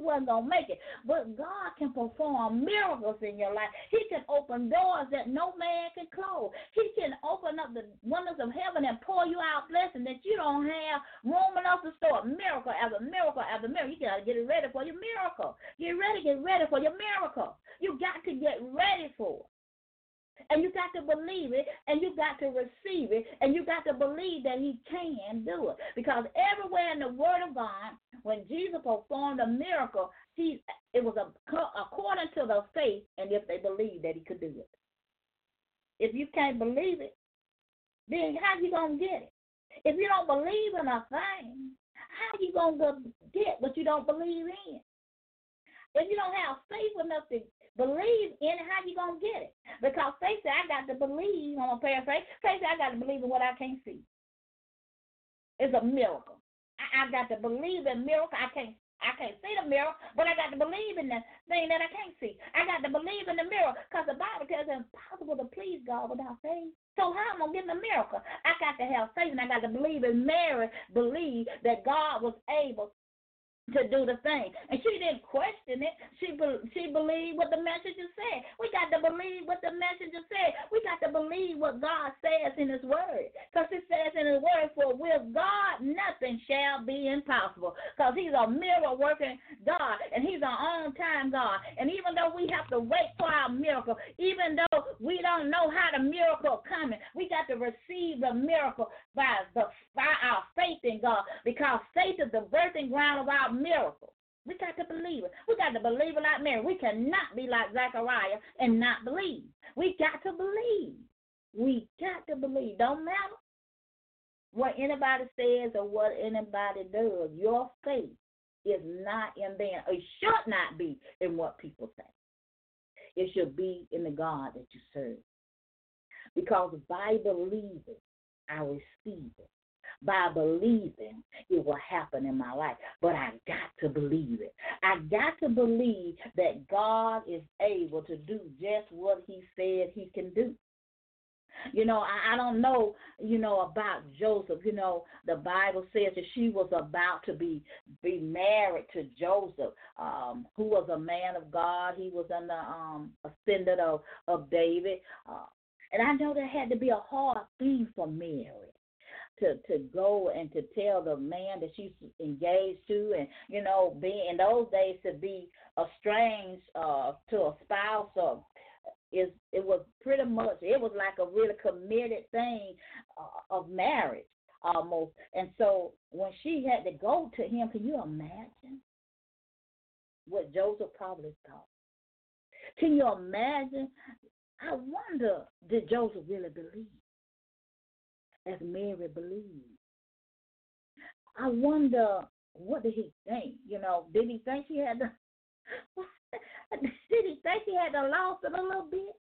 [0.09, 0.81] wasn't gonna make it.
[1.05, 3.69] But God can perform miracles in your life.
[3.93, 6.49] He can open doors that no man can close.
[6.73, 10.33] He can open up the windows of heaven and pour you out blessing that you
[10.41, 12.25] don't have room enough to store.
[12.25, 13.93] Miracle after miracle after miracle.
[13.93, 15.53] You gotta get ready for your miracle.
[15.77, 17.53] Get ready, get ready for your miracle.
[17.79, 19.58] You got to get ready for it.
[20.49, 23.85] And you got to believe it, and you got to receive it, and you got
[23.85, 25.77] to believe that He can do it.
[25.95, 30.61] Because everywhere in the Word of God, when Jesus performed a miracle, he
[30.93, 31.27] it was a,
[31.79, 34.69] according to the faith, and if they believed that He could do it.
[35.99, 37.15] If you can't believe it,
[38.07, 39.31] then how you gonna get it?
[39.85, 42.99] If you don't believe in a thing, how you gonna
[43.33, 44.79] get what you don't believe in?
[45.95, 47.41] If you don't have faith enough to
[47.77, 49.53] believe in it, how you gonna get it?
[49.81, 53.01] Because faith said I got to believe, I'm gonna paraphrase, faith said I got to
[53.01, 54.01] believe in what I can't see.
[55.59, 56.39] It's a miracle.
[56.79, 58.37] I, I got to believe in miracle.
[58.37, 61.71] I can't I can't see the miracle, but I got to believe in the thing
[61.71, 62.35] that I can't see.
[62.51, 65.79] I got to believe in the miracle because the Bible tells it's impossible to please
[65.87, 66.75] God without faith.
[66.99, 68.19] So how am I gonna get the miracle?
[68.43, 72.19] I got to have faith and I got to believe in Mary, believe that God
[72.27, 72.91] was able
[73.73, 74.51] to do the thing.
[74.69, 75.95] And she didn't question it.
[76.19, 76.33] She
[76.73, 78.45] she believed what the messenger said.
[78.59, 80.55] We got to believe what the messenger said.
[80.71, 84.41] We got to believe what God says in His Word, because it says in His
[84.41, 90.23] Word, "For with God nothing shall be impossible," because He's a miracle working God, and
[90.23, 91.59] He's an on time God.
[91.77, 95.69] And even though we have to wait for our miracle, even though we don't know
[95.69, 100.79] how the miracle coming, we got to receive the miracle by the by our faith
[100.83, 104.13] in God, because faith is the birthing ground of our miracle.
[104.45, 105.31] We got to believe it.
[105.47, 106.61] We got to believe it like Mary.
[106.61, 109.43] We cannot be like Zechariah and not believe.
[109.75, 110.95] We got to believe.
[111.53, 112.77] We got to believe.
[112.77, 113.37] Don't matter
[114.53, 117.29] what anybody says or what anybody does.
[117.35, 118.09] Your faith
[118.65, 119.81] is not in them.
[119.87, 122.03] It should not be in what people say.
[123.15, 125.17] It should be in the God that you serve.
[126.35, 127.81] Because by believing,
[128.49, 129.49] I receive it
[130.01, 132.77] by believing it will happen in my life.
[133.01, 134.53] But I got to believe it.
[134.83, 140.09] I got to believe that God is able to do just what He said He
[140.13, 140.53] can do.
[141.73, 144.59] You know, I, I don't know, you know, about Joseph.
[144.63, 147.61] You know, the Bible says that she was about to be
[148.01, 151.95] be married to Joseph, um, who was a man of God.
[151.97, 154.99] He was under um ascendant of, of David.
[155.27, 155.45] Uh,
[155.91, 158.71] and I know that had to be a hard thing for Mary
[159.39, 163.97] to to go and to tell the man that she's engaged to, and you know,
[164.01, 165.49] being in those days to be
[165.79, 168.43] estranged uh, to a spouse or
[169.11, 172.73] is it was pretty much it was like a really committed thing
[173.17, 174.25] uh, of marriage
[174.61, 175.13] almost.
[175.33, 178.81] And so when she had to go to him, can you imagine
[180.27, 181.65] what Joseph probably thought?
[182.77, 183.89] Can you imagine?
[184.61, 186.87] I wonder did Joseph really believe?
[188.53, 189.79] As Mary believed.
[191.37, 193.55] I wonder what did he think?
[193.67, 195.11] You know, did he think he had to
[196.81, 199.15] did he think he had to lost it a little bit?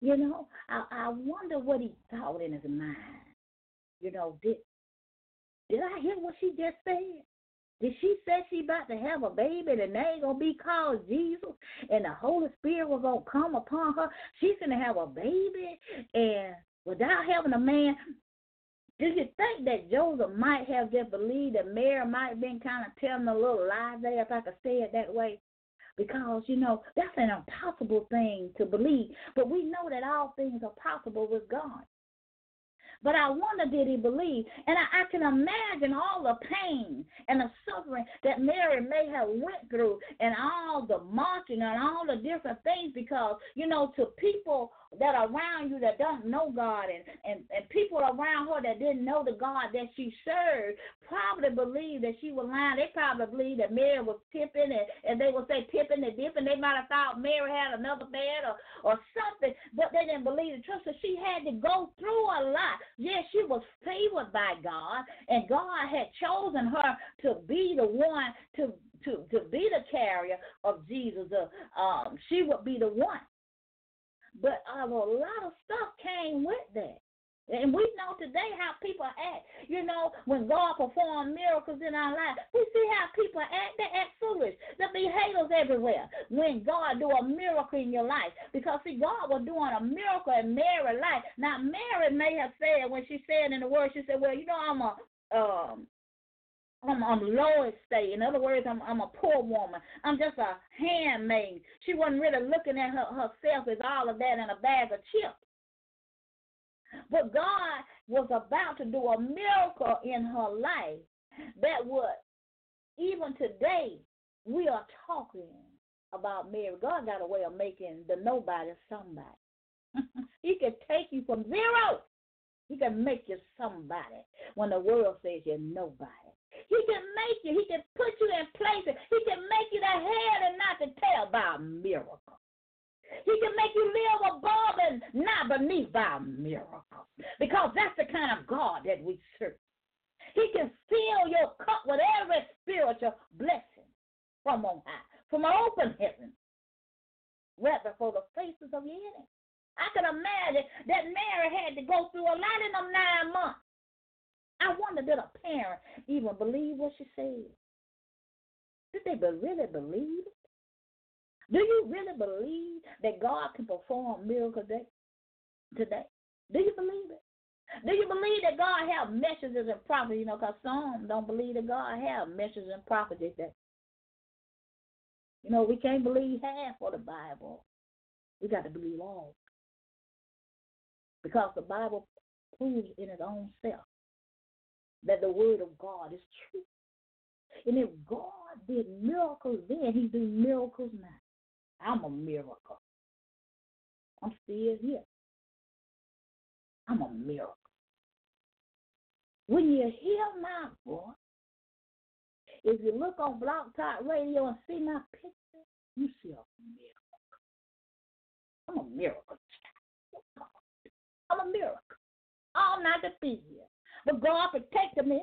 [0.00, 2.96] You know, I, I wonder what he thought in his mind.
[4.00, 4.56] You know, did
[5.68, 7.22] did I hear what she just said?
[7.80, 11.08] Did she say she about to have a baby and the name gonna be called
[11.08, 11.52] Jesus
[11.90, 14.08] and the Holy Spirit was gonna come upon her?
[14.40, 15.78] She's gonna have a baby
[16.14, 16.54] and
[16.88, 17.94] without having a man,
[18.98, 22.84] do you think that Joseph might have just believed that Mary might have been kind
[22.86, 25.38] of telling a little lie there, if I could say it that way?
[25.96, 29.10] Because, you know, that's an impossible thing to believe.
[29.36, 31.82] But we know that all things are possible with God.
[33.02, 34.44] But I wonder, did he believe?
[34.66, 39.28] And I, I can imagine all the pain and the suffering that Mary may have
[39.28, 44.06] went through and all the mocking and all the different things because, you know, to
[44.18, 48.62] people that are around you that don't know God and, and, and people around her
[48.62, 52.80] that didn't know the God that she served probably believed that she was lying.
[52.80, 56.56] They probably believed that Mary was tipping and, and they would say dip and they
[56.56, 60.64] might have thought Mary had another man or, or something, but they didn't believe the
[60.64, 60.82] truth.
[60.84, 62.80] So she had to go through a lot.
[62.96, 66.90] Yes, she was favored by God and God had chosen her
[67.28, 68.72] to be the one to
[69.04, 71.30] to to be the carrier of Jesus.
[71.30, 73.20] Uh, um, she would be the one.
[74.40, 77.00] But uh, a lot of stuff came with that.
[77.48, 79.48] And we know today how people act.
[79.68, 83.72] You know, when God performs miracles in our lives, we see how people act.
[83.78, 84.52] They act foolish.
[84.76, 88.36] There be haters everywhere when God do a miracle in your life.
[88.52, 91.24] Because, see, God was doing a miracle in Mary's life.
[91.38, 94.44] Now, Mary may have said, when she said in the word, she said, well, you
[94.44, 94.92] know, I'm a,
[95.32, 95.86] um,
[96.86, 98.12] I'm on low estate.
[98.12, 99.80] In other words, I'm I'm a poor woman.
[100.04, 101.62] I'm just a handmaid.
[101.84, 105.00] She wasn't really looking at her, herself as all of that in a bag of
[105.10, 105.34] chips.
[107.10, 111.02] But God was about to do a miracle in her life
[111.60, 112.04] that would,
[112.98, 114.00] even today,
[114.44, 115.50] we are talking
[116.14, 116.74] about Mary.
[116.80, 119.26] God got a way of making the nobody somebody.
[120.42, 122.00] he can take you from zero.
[122.68, 126.27] He can make you somebody when the world says you're nobody.
[126.68, 127.52] He can make you.
[127.56, 128.94] He can put you in places.
[129.08, 132.38] He can make you the head and not the tail by a miracle.
[133.24, 137.08] He can make you live above and not beneath by a miracle.
[137.40, 139.56] Because that's the kind of God that we serve.
[140.34, 143.88] He can fill your cup with every spiritual blessing
[144.44, 146.32] from on high, from an open heaven,
[147.56, 149.32] right before the faces of your enemies.
[149.78, 153.62] I can imagine that Mary had to go through a lot in them nine months.
[154.60, 157.44] I wonder did a parent even believe what she said?
[158.92, 160.38] Did they really believe it?
[161.50, 164.66] Do you really believe that God can perform miracles
[165.76, 166.02] today?
[166.52, 167.22] Do you believe it?
[167.86, 170.18] Do you believe that God have messages and prophets?
[170.18, 173.52] You know, because some don't believe that God have messages and prophets That
[175.42, 177.64] You know, we can't believe half of the Bible.
[178.40, 179.34] We got to believe all.
[181.22, 182.06] Because the Bible
[182.56, 183.87] proves in its own self
[185.06, 186.20] that the word of God is
[186.50, 186.62] true.
[187.66, 188.22] And if God
[188.66, 191.08] did miracles then, he do miracles now.
[191.80, 192.80] I'm a miracle.
[194.22, 195.02] I'm still here.
[196.88, 197.54] I'm a miracle.
[199.46, 201.14] When you hear my voice,
[202.64, 205.64] if you look on Blog Talk Radio and see my picture,
[205.96, 206.44] you see a
[206.76, 206.98] miracle.
[208.68, 209.38] I'm a miracle.
[211.30, 211.80] I'm a miracle.
[212.54, 213.68] I'm not here.
[214.06, 215.22] But God protected me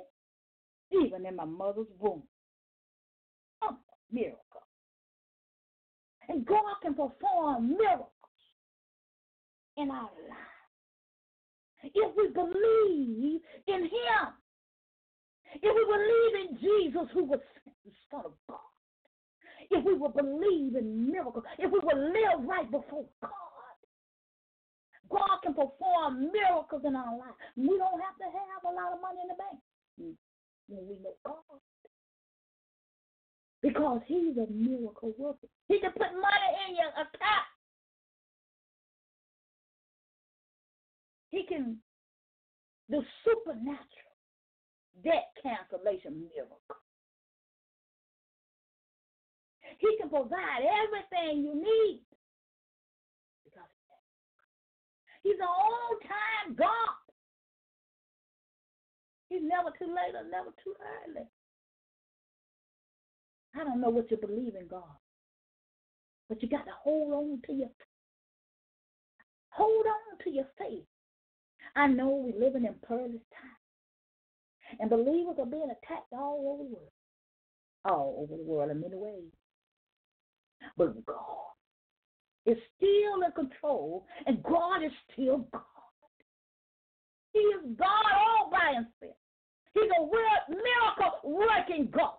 [0.92, 2.24] even in my mother's womb.
[3.64, 3.74] A
[4.12, 4.40] miracle.
[6.30, 8.10] And God can perform miracles
[9.78, 11.94] in our lives.
[11.94, 14.34] If we believe in Him,
[15.54, 17.40] if we believe in Jesus, who was
[17.86, 18.60] the Son of God,
[19.72, 23.32] if we will believe in miracles, if we will live right before God,
[25.10, 27.36] God can perform miracles in our life.
[27.56, 29.60] We don't have a lot of money in the bank
[30.68, 31.44] when we know God.
[33.86, 35.46] Because He's a miracle worker.
[35.68, 37.50] He can put money in your account.
[41.30, 41.78] He can
[42.90, 43.78] do supernatural
[45.04, 46.82] debt cancellation miracle.
[49.78, 52.02] He can provide everything you need
[53.44, 53.70] because
[55.22, 56.98] He's an on time God.
[59.30, 60.74] He's never too late or never too
[61.06, 61.28] early.
[63.60, 64.84] I don't know what you believe in, God,
[66.28, 67.70] but you got to hold on to your
[69.50, 70.84] hold on to your faith.
[71.76, 76.76] I know we're living in perilous times, and believers are being attacked all over the
[76.76, 76.92] world,
[77.86, 79.32] all over the world in many ways.
[80.78, 81.16] But God
[82.46, 85.62] is still in control, and God is still God.
[87.34, 89.18] He is God all by himself.
[89.74, 90.06] He's a
[90.50, 92.16] miracle working God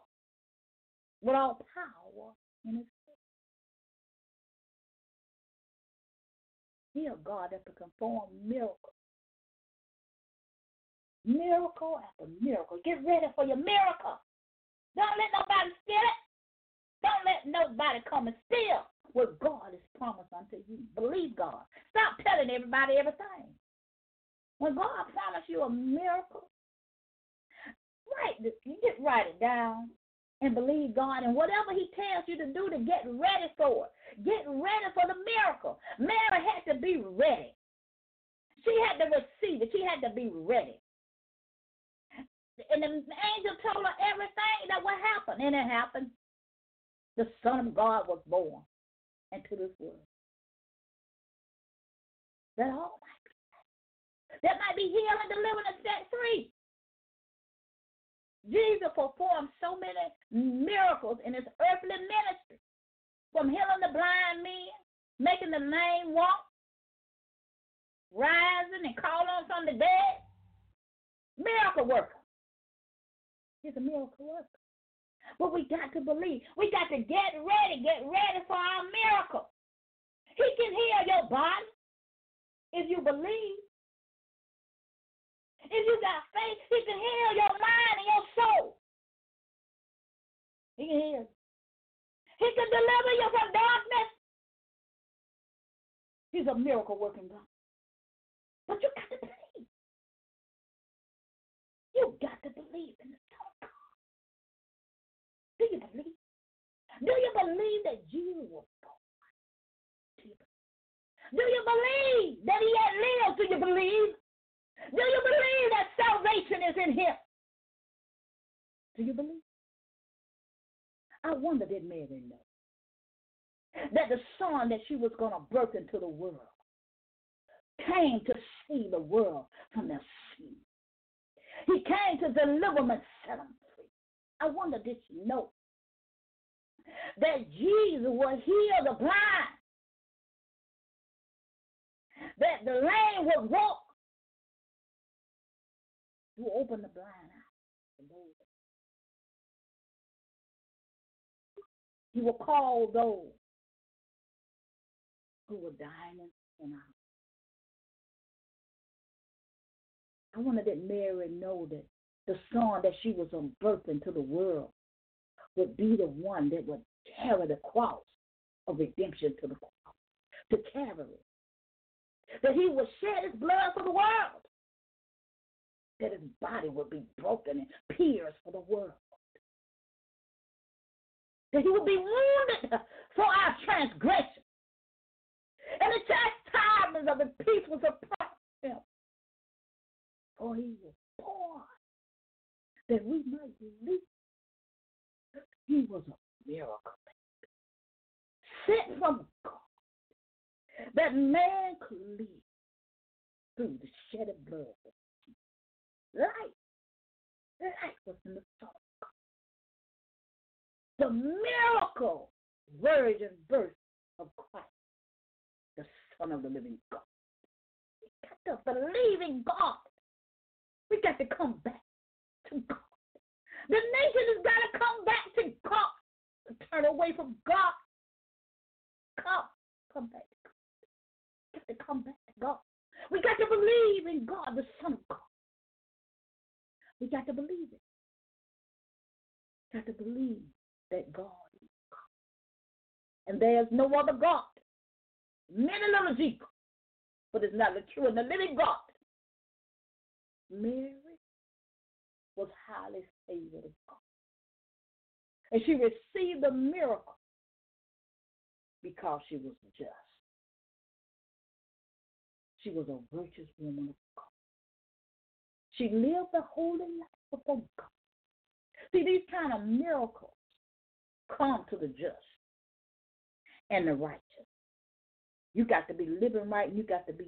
[1.20, 2.32] with all power
[2.64, 3.22] in his hand.
[6.94, 8.94] He a God that can perform miracles.
[11.24, 12.78] Miracle after miracle.
[12.84, 14.20] Get ready for your miracle.
[14.96, 16.20] Don't let nobody steal it.
[17.02, 20.78] Don't let nobody come and steal what God has promised unto you.
[20.94, 21.64] Believe God.
[21.90, 23.50] Stop telling everybody everything.
[24.58, 26.48] When God promised you a miracle,
[28.08, 29.90] write you just write it down
[30.40, 33.92] and believe God and whatever He tells you to do to get ready for it.
[34.24, 35.78] Get ready for the miracle.
[35.98, 37.54] Mary had to be ready.
[38.64, 39.70] She had to receive it.
[39.72, 40.80] She had to be ready.
[42.70, 46.08] And the angel told her everything that would happen, and it happened.
[47.16, 48.62] The Son of God was born
[49.32, 50.04] into this world.
[52.56, 53.32] That all might be.
[54.42, 56.50] That might be healed and delivered and set free.
[58.50, 62.58] Jesus performed so many miracles in his earthly ministry,
[63.32, 64.70] from healing the blind men,
[65.18, 66.46] making the lame walk,
[68.14, 70.14] rising and calling from the dead.
[71.36, 72.16] Miracle worker.
[73.62, 74.56] He's a miracle worker.
[75.38, 76.40] But we got to believe.
[76.56, 79.50] We got to get ready, get ready for our miracle.
[80.36, 81.68] He can heal your body
[82.72, 83.65] if you believe.
[85.70, 88.78] If you got faith, He can heal your mind and your soul.
[90.76, 91.26] He can heal.
[92.38, 94.10] He can deliver you from darkness.
[96.32, 97.48] He's a miracle working God.
[98.68, 99.68] But you got to believe.
[101.94, 103.72] You got to believe in the Son of God.
[105.58, 106.18] Do you believe?
[107.00, 109.00] Do you believe that Jesus was born?
[111.32, 112.36] Do you believe?
[112.44, 113.36] That he had lived?
[113.38, 114.14] Do you believe?
[114.90, 117.14] Do you believe that salvation is in him?
[118.96, 119.42] Do you believe?
[121.24, 122.36] I wonder did Mary know
[123.92, 126.38] that the son that she was going to birth into the world
[127.84, 128.34] came to
[128.66, 130.00] see the world from their
[130.36, 130.54] sin.
[131.66, 133.84] He came to deliver them and set them free.
[134.40, 135.50] I wonder did she know
[137.18, 139.54] that Jesus will heal the blind,
[142.38, 143.82] that the lame will walk,
[146.36, 147.10] you open the blind.
[152.12, 153.32] He will call those
[155.48, 156.30] who were dying
[156.64, 156.80] in our
[160.34, 161.84] I wanted that Mary know that
[162.26, 164.70] the son that she was on birth into the world
[165.56, 166.80] would be the one that would
[167.22, 168.02] carry the cross
[168.66, 169.94] of redemption to the cross,
[170.50, 172.42] to carry it.
[172.42, 174.42] That he would shed his blood for the world.
[176.00, 178.92] That his body would be broken and pierced for the world.
[181.52, 182.80] That he would be wounded
[183.14, 184.42] for our transgression.
[185.80, 188.28] And the chastisement of the peace was upon
[188.62, 188.76] him.
[190.38, 191.62] For he was born
[192.88, 194.00] that we might believe
[195.66, 196.92] he was a miracle
[198.66, 199.52] sent from God
[200.94, 202.26] that man could live
[203.56, 204.66] through the shed of blood.
[206.16, 206.56] Life,
[207.60, 208.70] life was in the God.
[210.98, 212.30] The miracle
[212.80, 213.76] virgin birth
[214.18, 214.66] of Christ,
[215.76, 215.84] the
[216.16, 217.02] Son of the living God.
[218.00, 219.76] We got to believe in God.
[220.90, 221.82] We got to come back
[222.48, 222.78] to God.
[223.68, 225.92] The nation has got to come back to God.
[226.72, 227.74] Turn away from God.
[229.20, 229.44] Come.
[229.92, 231.60] Come back to God.
[231.60, 232.58] Got to come back to God.
[233.10, 235.18] We got to believe in God, the Son of God.
[237.00, 237.80] We got to believe it.
[239.72, 240.42] Got to believe
[240.90, 241.26] that God
[241.62, 243.30] is God.
[243.32, 244.44] And there's no other God.
[245.54, 246.46] Many little Jesus,
[247.32, 248.76] but it's not the true and the living God.
[250.50, 250.94] Mary
[252.36, 253.96] was highly favored of God.
[255.52, 257.16] And she received a miracle
[258.82, 259.90] because she was just.
[262.58, 264.25] She was a virtuous woman of God.
[265.76, 267.86] She lived a holy life before God.
[268.92, 270.32] See, these kind of miracles
[271.36, 272.16] come to the just
[273.70, 274.22] and the righteous.
[275.54, 277.26] You got to be living right and you got to be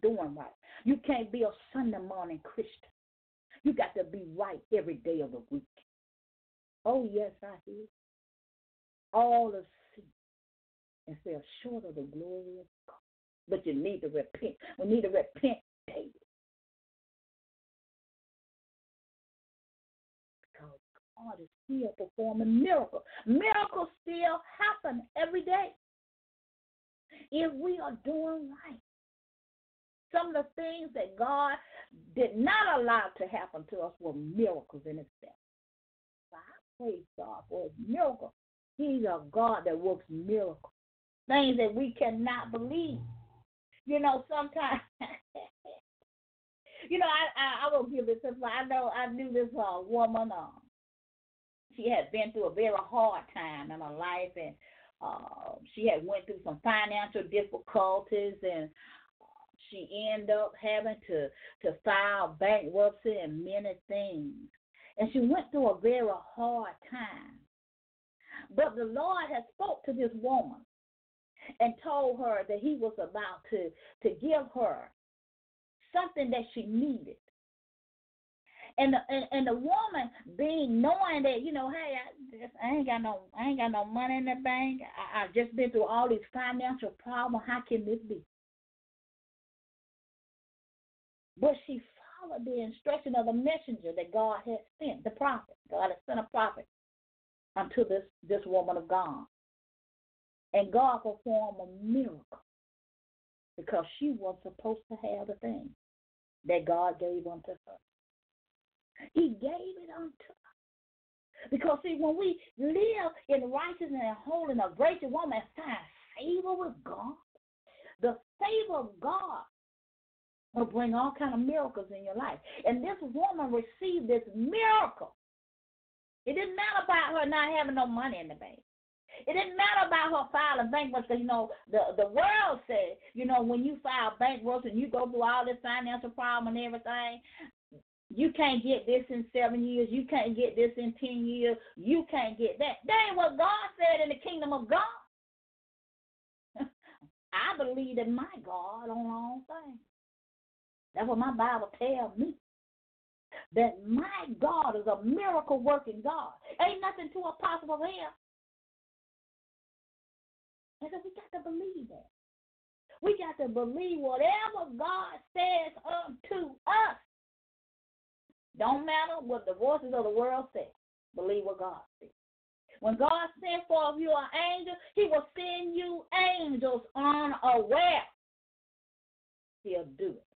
[0.00, 0.46] doing right.
[0.84, 2.90] You can't be a Sunday morning Christian.
[3.62, 5.62] You got to be right every day of the week.
[6.84, 7.86] Oh, yes, I hear.
[9.12, 9.64] All of
[9.94, 10.04] sin
[11.06, 12.96] and fell short of the glory of God.
[13.48, 14.54] But you need to repent.
[14.78, 16.12] We need to repent daily.
[21.24, 23.02] God is still performing miracles.
[23.26, 25.70] Miracles still happen every day.
[27.30, 28.78] If we are doing right.
[30.10, 31.52] Some of the things that God
[32.14, 35.36] did not allow to happen to us were miracles in itself.
[36.30, 38.34] So I praise God for his miracle.
[38.76, 40.72] He's a God that works miracles.
[41.28, 42.98] Things that we cannot believe.
[43.86, 44.80] You know, sometimes
[46.90, 50.30] you know, I, I I will give this I know I knew this uh, woman
[50.32, 50.61] um
[51.76, 54.54] she had been through a very hard time in her life and
[55.00, 58.68] uh, she had went through some financial difficulties and
[59.70, 61.28] she ended up having to
[61.62, 64.34] to file bankruptcy and many things.
[64.98, 67.38] And she went through a very hard time.
[68.54, 70.60] But the Lord had spoke to this woman
[71.60, 73.70] and told her that he was about to
[74.02, 74.90] to give her
[75.92, 77.16] something that she needed.
[78.78, 82.76] And the, and, and the woman being knowing that you know, hey, I, just, I
[82.76, 84.80] ain't got no, I ain't got no money in the bank.
[84.82, 87.44] I, I've just been through all these financial problems.
[87.46, 88.22] How can this be?
[91.40, 91.82] But she
[92.20, 95.56] followed the instruction of the messenger that God had sent, the prophet.
[95.70, 96.66] God had sent a prophet
[97.56, 99.24] unto this, this woman of God.
[100.54, 102.42] And God performed a miracle
[103.56, 105.70] because she was supposed to have the thing
[106.46, 107.91] that God gave unto her.
[109.14, 111.50] He gave it unto her.
[111.50, 115.76] Because, see, when we live in righteousness and holiness, a gracious woman find
[116.16, 117.14] favor with God,
[118.00, 119.42] the favor of God
[120.54, 122.38] will bring all kind of miracles in your life.
[122.64, 125.14] And this woman received this miracle.
[126.26, 128.60] It didn't matter about her not having no money in the bank.
[129.26, 131.16] It didn't matter about her filing bankruptcy.
[131.18, 135.06] You know, the the world said, you know, when you file bankruptcy and you go
[135.06, 137.20] through all this financial problem and everything,
[138.14, 139.88] you can't get this in seven years.
[139.90, 141.56] You can't get this in ten years.
[141.76, 142.76] You can't get that.
[142.86, 144.80] That ain't what God said in the kingdom of God.
[147.32, 149.78] I believe in my God on all things.
[150.94, 152.34] That's what my Bible tells me.
[153.54, 156.32] That my God is a miracle working God.
[156.60, 158.12] Ain't nothing too impossible him.
[160.82, 162.10] And so we got to believe that.
[163.00, 166.98] We got to believe whatever God says unto us.
[168.58, 170.68] Don't matter what the voices of the world say.
[171.14, 172.10] Believe what God says.
[172.80, 174.28] When God sends for you an
[174.58, 176.04] angel, He will send you
[176.40, 178.02] angels unaware.
[179.62, 180.26] He'll do it.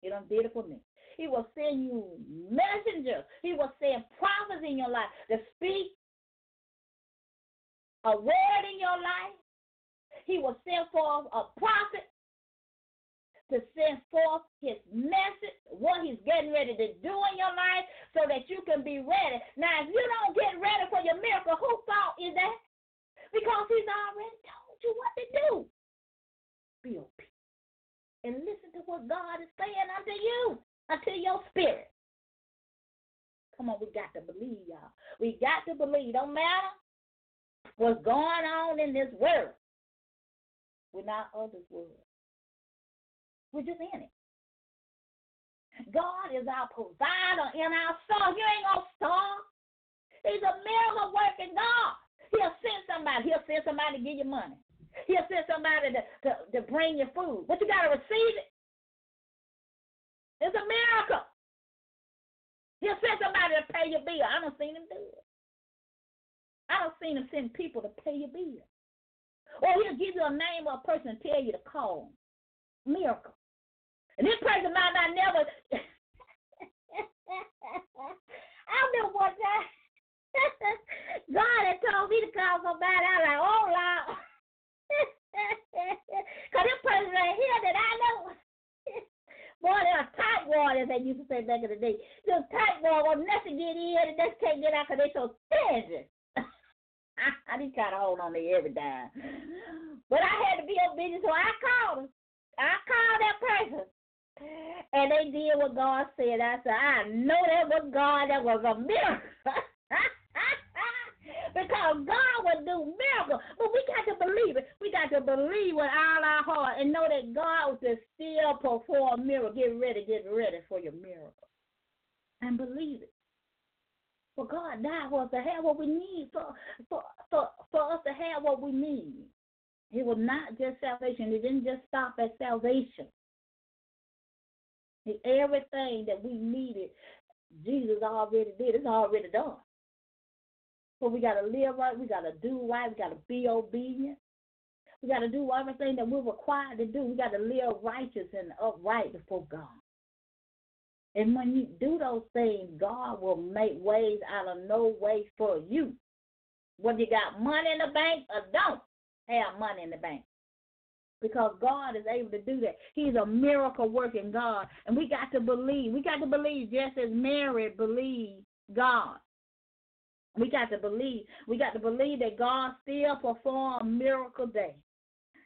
[0.00, 0.78] He done did it for me.
[1.16, 2.04] He will send you
[2.50, 3.24] messengers.
[3.42, 5.92] He will send prophets in your life to speak
[8.04, 9.36] a word in your life.
[10.26, 12.10] He will send forth a prophet
[13.50, 18.26] to send forth his message, what he's getting ready to do in your life, so
[18.26, 19.38] that you can be ready.
[19.54, 22.58] Now, if you don't get ready for your miracle, whose fault is that?
[23.30, 25.50] Because he's already told you what to do.
[26.82, 27.34] Be obedient.
[28.26, 30.58] And listen to what God is saying unto you,
[30.90, 31.90] unto your spirit.
[33.56, 34.90] Come on, we got to believe, y'all.
[35.20, 36.12] We got to believe.
[36.12, 36.74] Don't matter
[37.76, 39.54] what's going on in this world.
[40.92, 42.05] We're not of this world.
[43.56, 44.12] We're just in it.
[45.96, 48.36] God is our provider and our source.
[48.36, 49.40] You ain't gonna.
[50.28, 51.96] He's a miracle working God.
[52.36, 53.32] He'll send somebody.
[53.32, 54.60] He'll send somebody to give you money.
[55.08, 57.48] He'll send somebody to, to, to bring you food.
[57.48, 58.52] But you gotta receive it.
[60.44, 61.24] It's a miracle.
[62.84, 64.26] He'll send somebody to pay your bill.
[64.26, 65.24] I don't seen him do it.
[66.68, 68.60] I don't seen him send people to pay your bill.
[69.64, 72.12] Or he'll give you a name of a person and tell you to call.
[72.84, 73.00] Him.
[73.00, 73.32] Miracle.
[74.18, 75.44] And this person might not never.
[78.66, 79.66] I know one time
[81.32, 83.04] God had told me to call somebody.
[83.04, 84.04] I was like, oh, Lord.
[85.36, 88.32] Because this person right here that I know.
[89.60, 92.00] Boy, they are tight waters, they used to say back in the day.
[92.24, 96.08] Those tight waters, nothing get in and just can't get out because they're so stingy.
[97.20, 99.12] I just kind of hold on to every time.
[100.08, 102.08] But I had to be obedient, so I called them.
[102.56, 103.84] I called that person.
[104.92, 106.40] And they did what God said.
[106.40, 108.30] I said, I know that was God.
[108.30, 109.28] That was a miracle.
[111.54, 113.40] because God will do miracles.
[113.58, 114.68] But we got to believe it.
[114.80, 119.26] We got to believe with all our heart and know that God will still perform
[119.26, 119.56] miracles.
[119.56, 121.48] Get ready, get ready for your miracle.
[122.42, 123.12] And believe it.
[124.36, 126.54] For God died for us to have what we need, for,
[126.90, 129.24] for, for, for us to have what we need.
[129.90, 131.32] It was not just salvation.
[131.32, 133.06] It didn't just stop at salvation.
[135.24, 136.90] Everything that we needed,
[137.64, 138.74] Jesus already did.
[138.74, 139.56] It's already done.
[141.00, 141.98] But we got to live right.
[141.98, 142.90] We got to do right.
[142.90, 144.18] We got to be obedient.
[145.02, 147.02] We got to do everything that we're required to do.
[147.02, 149.68] We got to live righteous and upright before God.
[151.14, 155.60] And when you do those things, God will make ways out of no way for
[155.68, 155.92] you.
[156.78, 158.80] Whether you got money in the bank or don't
[159.28, 160.22] have money in the bank
[161.20, 162.76] because God is able to do that.
[162.94, 164.66] He's a miracle working God.
[164.86, 165.92] And we got to believe.
[165.92, 168.44] We got to believe just as Mary believed
[168.74, 169.16] God.
[170.38, 171.24] We got to believe.
[171.48, 174.74] We got to believe that God still perform miracle day.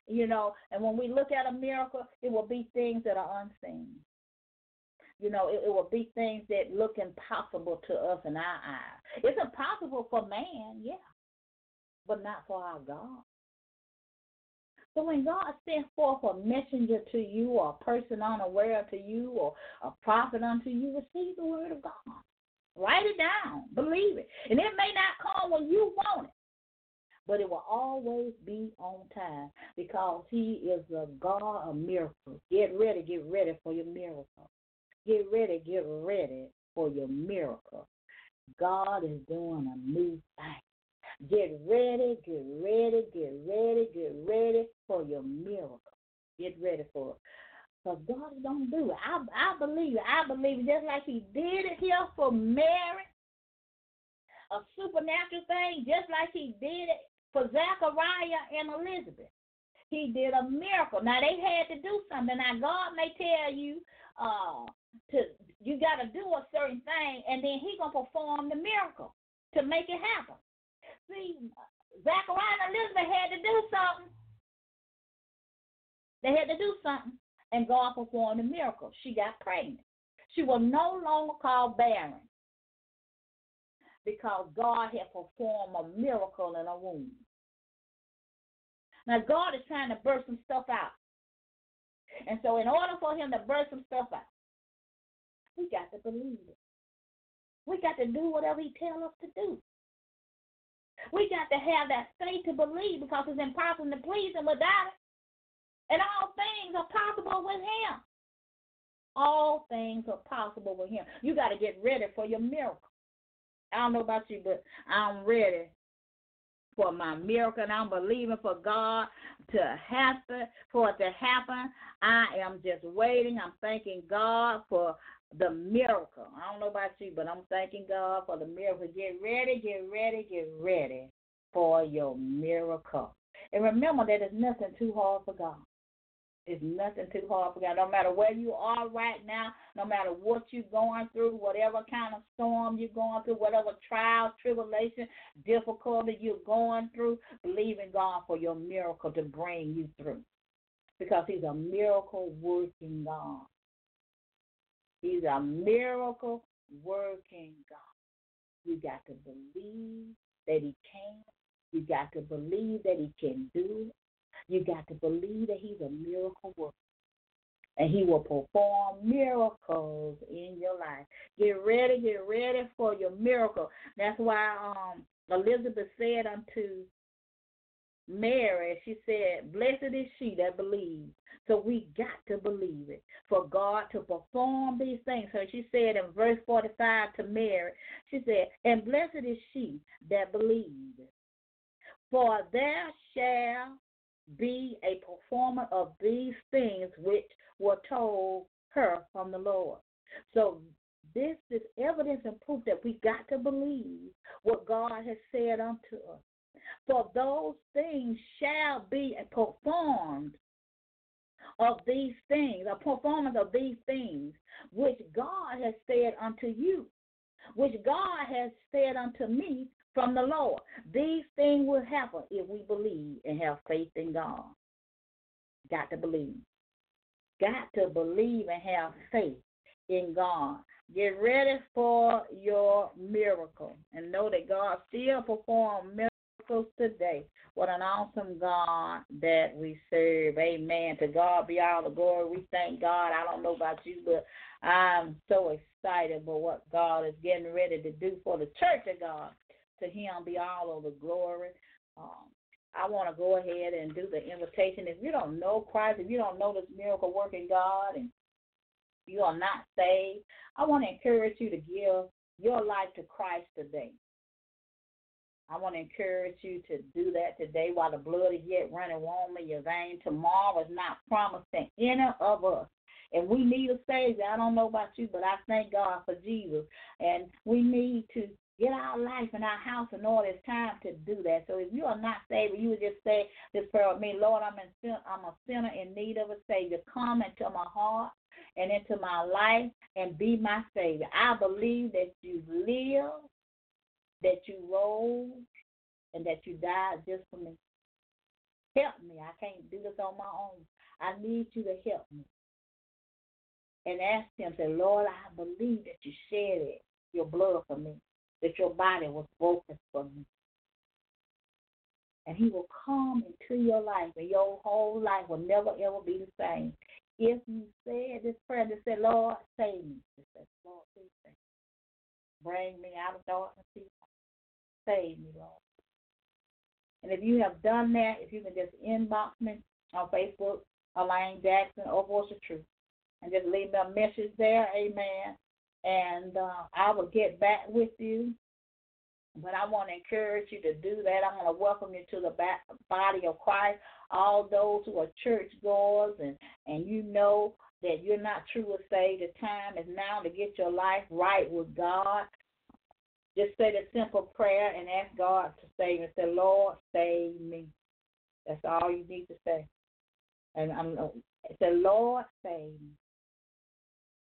[0.08, 3.42] You know, and when we look at a miracle, it will be things that are
[3.42, 3.86] unseen.
[5.20, 9.22] You know, it, it will be things that look impossible to us in our eyes.
[9.22, 10.94] It's impossible for man, yeah,
[12.08, 13.22] but not for our God.
[14.94, 19.30] So when God sends forth a messenger to you, or a person unaware to you,
[19.30, 21.92] or a prophet unto you, receive the word of God.
[22.76, 23.64] Write it down.
[23.74, 24.28] Believe it.
[24.48, 26.30] And it may not come when you want it,
[27.26, 32.40] but it will always be on time because He is the God of miracles.
[32.50, 34.50] Get ready, get ready for your miracle.
[35.06, 37.88] Get ready, get ready for your miracle.
[38.58, 40.69] God is doing a new thing.
[41.28, 45.80] Get ready, get ready, get ready, get ready for your miracle.
[46.38, 47.20] Get ready for it.
[47.84, 48.96] Because God is going to do it.
[49.04, 50.06] I, I believe it.
[50.08, 53.04] I believe it just like He did it here for Mary.
[54.52, 59.30] A supernatural thing, just like He did it for Zachariah and Elizabeth.
[59.90, 61.02] He did a miracle.
[61.02, 62.36] Now they had to do something.
[62.36, 63.82] Now God may tell you
[64.16, 64.64] uh,
[65.10, 65.18] to
[65.62, 69.14] you got to do a certain thing, and then He gonna perform the miracle
[69.54, 70.36] to make it happen.
[71.10, 71.50] See,
[72.04, 74.12] Zachariah and Elizabeth had to do something.
[76.22, 77.18] They had to do something,
[77.52, 78.92] and God performed a miracle.
[79.02, 79.80] She got pregnant.
[80.34, 82.22] She was no longer called barren
[84.04, 87.10] because God had performed a miracle in her womb.
[89.06, 90.92] Now, God is trying to burst some stuff out.
[92.28, 94.28] And so, in order for Him to burst some stuff out,
[95.56, 96.56] we got to believe it.
[97.66, 99.58] We got to do whatever He tells us to do.
[101.12, 104.88] We got to have that faith to believe because it's impossible to please Him without
[104.88, 104.98] it.
[105.90, 108.00] And all things are possible with Him.
[109.16, 111.04] All things are possible with Him.
[111.22, 112.80] You got to get ready for your miracle.
[113.72, 115.68] I don't know about you, but I'm ready
[116.76, 119.06] for my miracle, and I'm believing for God
[119.52, 121.70] to happen, for it to happen.
[122.02, 123.38] I am just waiting.
[123.42, 124.96] I'm thanking God for
[125.38, 126.26] the miracle.
[126.36, 128.88] I don't know about you, but I'm thanking God for the miracle.
[128.94, 131.08] Get ready, get ready, get ready
[131.52, 133.14] for your miracle.
[133.52, 135.56] And remember that there's nothing too hard for God.
[136.46, 137.76] It's nothing too hard for God.
[137.76, 142.14] No matter where you are right now, no matter what you're going through, whatever kind
[142.14, 145.06] of storm you're going through, whatever trial, tribulation,
[145.46, 150.22] difficulty you're going through, believe in God for your miracle to bring you through.
[150.98, 153.42] Because He's a miracle working God.
[155.02, 156.44] He's a miracle
[156.82, 157.78] working God.
[158.64, 160.06] You got to believe
[160.46, 161.24] that He can.
[161.72, 163.94] You got to believe that He can do it.
[164.48, 166.74] You got to believe that He's a miracle worker.
[167.78, 171.06] And He will perform miracles in your life.
[171.38, 173.70] Get ready, get ready for your miracle.
[173.96, 176.84] That's why um, Elizabeth said unto
[178.08, 181.12] Mary, she said, Blessed is she that believes.
[181.46, 185.28] So we got to believe it for God to perform these things.
[185.32, 187.72] So she said in verse 45 to Mary,
[188.10, 189.80] she said, And blessed is she
[190.10, 191.00] that believes.
[192.10, 193.78] For there shall
[194.38, 199.80] be a performer of these things which were told her from the Lord.
[200.34, 200.60] So
[201.14, 204.10] this is evidence and proof that we got to believe
[204.42, 206.20] what God has said unto us.
[206.86, 210.34] For those things shall be performed
[211.60, 214.32] of these things, a performance of these things,
[214.72, 216.86] which God has said unto you,
[217.54, 220.60] which God has said unto me from the Lord.
[220.92, 224.44] These things will happen if we believe and have faith in God.
[225.70, 226.36] Got to believe.
[227.40, 229.38] Got to believe and have faith
[229.88, 230.58] in God.
[230.94, 236.09] Get ready for your miracle and know that God still performs miracles
[236.78, 237.24] today.
[237.54, 240.38] What an awesome God that we serve.
[240.38, 240.96] Amen.
[240.98, 242.30] To God be all the glory.
[242.30, 243.12] We thank God.
[243.12, 244.24] I don't know about you, but
[244.66, 249.00] I'm so excited about what God is getting ready to do for the church of
[249.00, 249.30] God.
[249.82, 251.48] To him be all of the glory.
[251.96, 252.28] Um,
[252.74, 254.86] I want to go ahead and do the invitation.
[254.86, 258.10] If you don't know Christ, if you don't know this miracle working God, and
[259.06, 260.24] you are not saved,
[260.56, 262.04] I want to encourage you to give
[262.38, 263.90] your life to Christ today.
[265.50, 269.00] I want to encourage you to do that today while the blood is yet running
[269.00, 270.00] warm in your veins.
[270.04, 272.66] Tomorrow is not promised to any of us.
[273.12, 274.24] And we need a Savior.
[274.32, 276.64] I don't know about you, but I thank God for Jesus.
[277.00, 278.28] And we need to
[278.60, 280.28] get our life and our house in order.
[280.28, 281.44] It's time to do that.
[281.48, 284.42] So if you are not saved, you would just say this prayer with me, Lord,
[284.44, 286.78] I'm in I'm a sinner in need of a Savior.
[286.92, 288.12] Come into my heart
[288.56, 291.06] and into my life and be my Savior.
[291.14, 293.10] I believe that you live,
[294.22, 295.30] that you rose,
[296.14, 297.52] and that you died just for me.
[298.76, 299.16] Help me.
[299.20, 300.60] I can't do this on my own.
[301.00, 302.24] I need you to help me.
[303.86, 307.94] And ask him, say, Lord, I believe that you shed it, your blood for me
[308.42, 310.24] that your body was broken for me.
[312.26, 316.24] And he will come into your life, and your whole life will never ever be
[316.24, 316.72] the same.
[317.18, 319.96] If you said this prayer, just say, Lord, save me.
[320.16, 321.38] Say, Lord, please save me.
[322.44, 323.66] Bring me out of darkness.
[324.90, 325.50] Save me, Lord.
[327.02, 329.58] And if you have done that, if you can just inbox me
[329.94, 330.60] on Facebook,
[330.96, 332.60] Elaine Jackson or Voice of Truth,
[333.22, 335.36] and just leave me a message there, amen
[335.84, 338.32] and uh, I will get back with you.
[339.36, 341.20] But I want to encourage you to do that.
[341.24, 342.34] I want to welcome you to the
[342.88, 343.78] body of Christ.
[344.10, 346.36] All those who are church goers and
[346.66, 349.22] and you know that you're not true truly saved.
[349.22, 352.24] The time is now to get your life right with God.
[353.36, 356.08] Just say the simple prayer and ask God to save you.
[356.16, 357.66] Say, Lord, save me.
[358.46, 359.66] That's all you need to say.
[360.56, 360.98] And I'm
[361.58, 362.90] say, Lord, save me.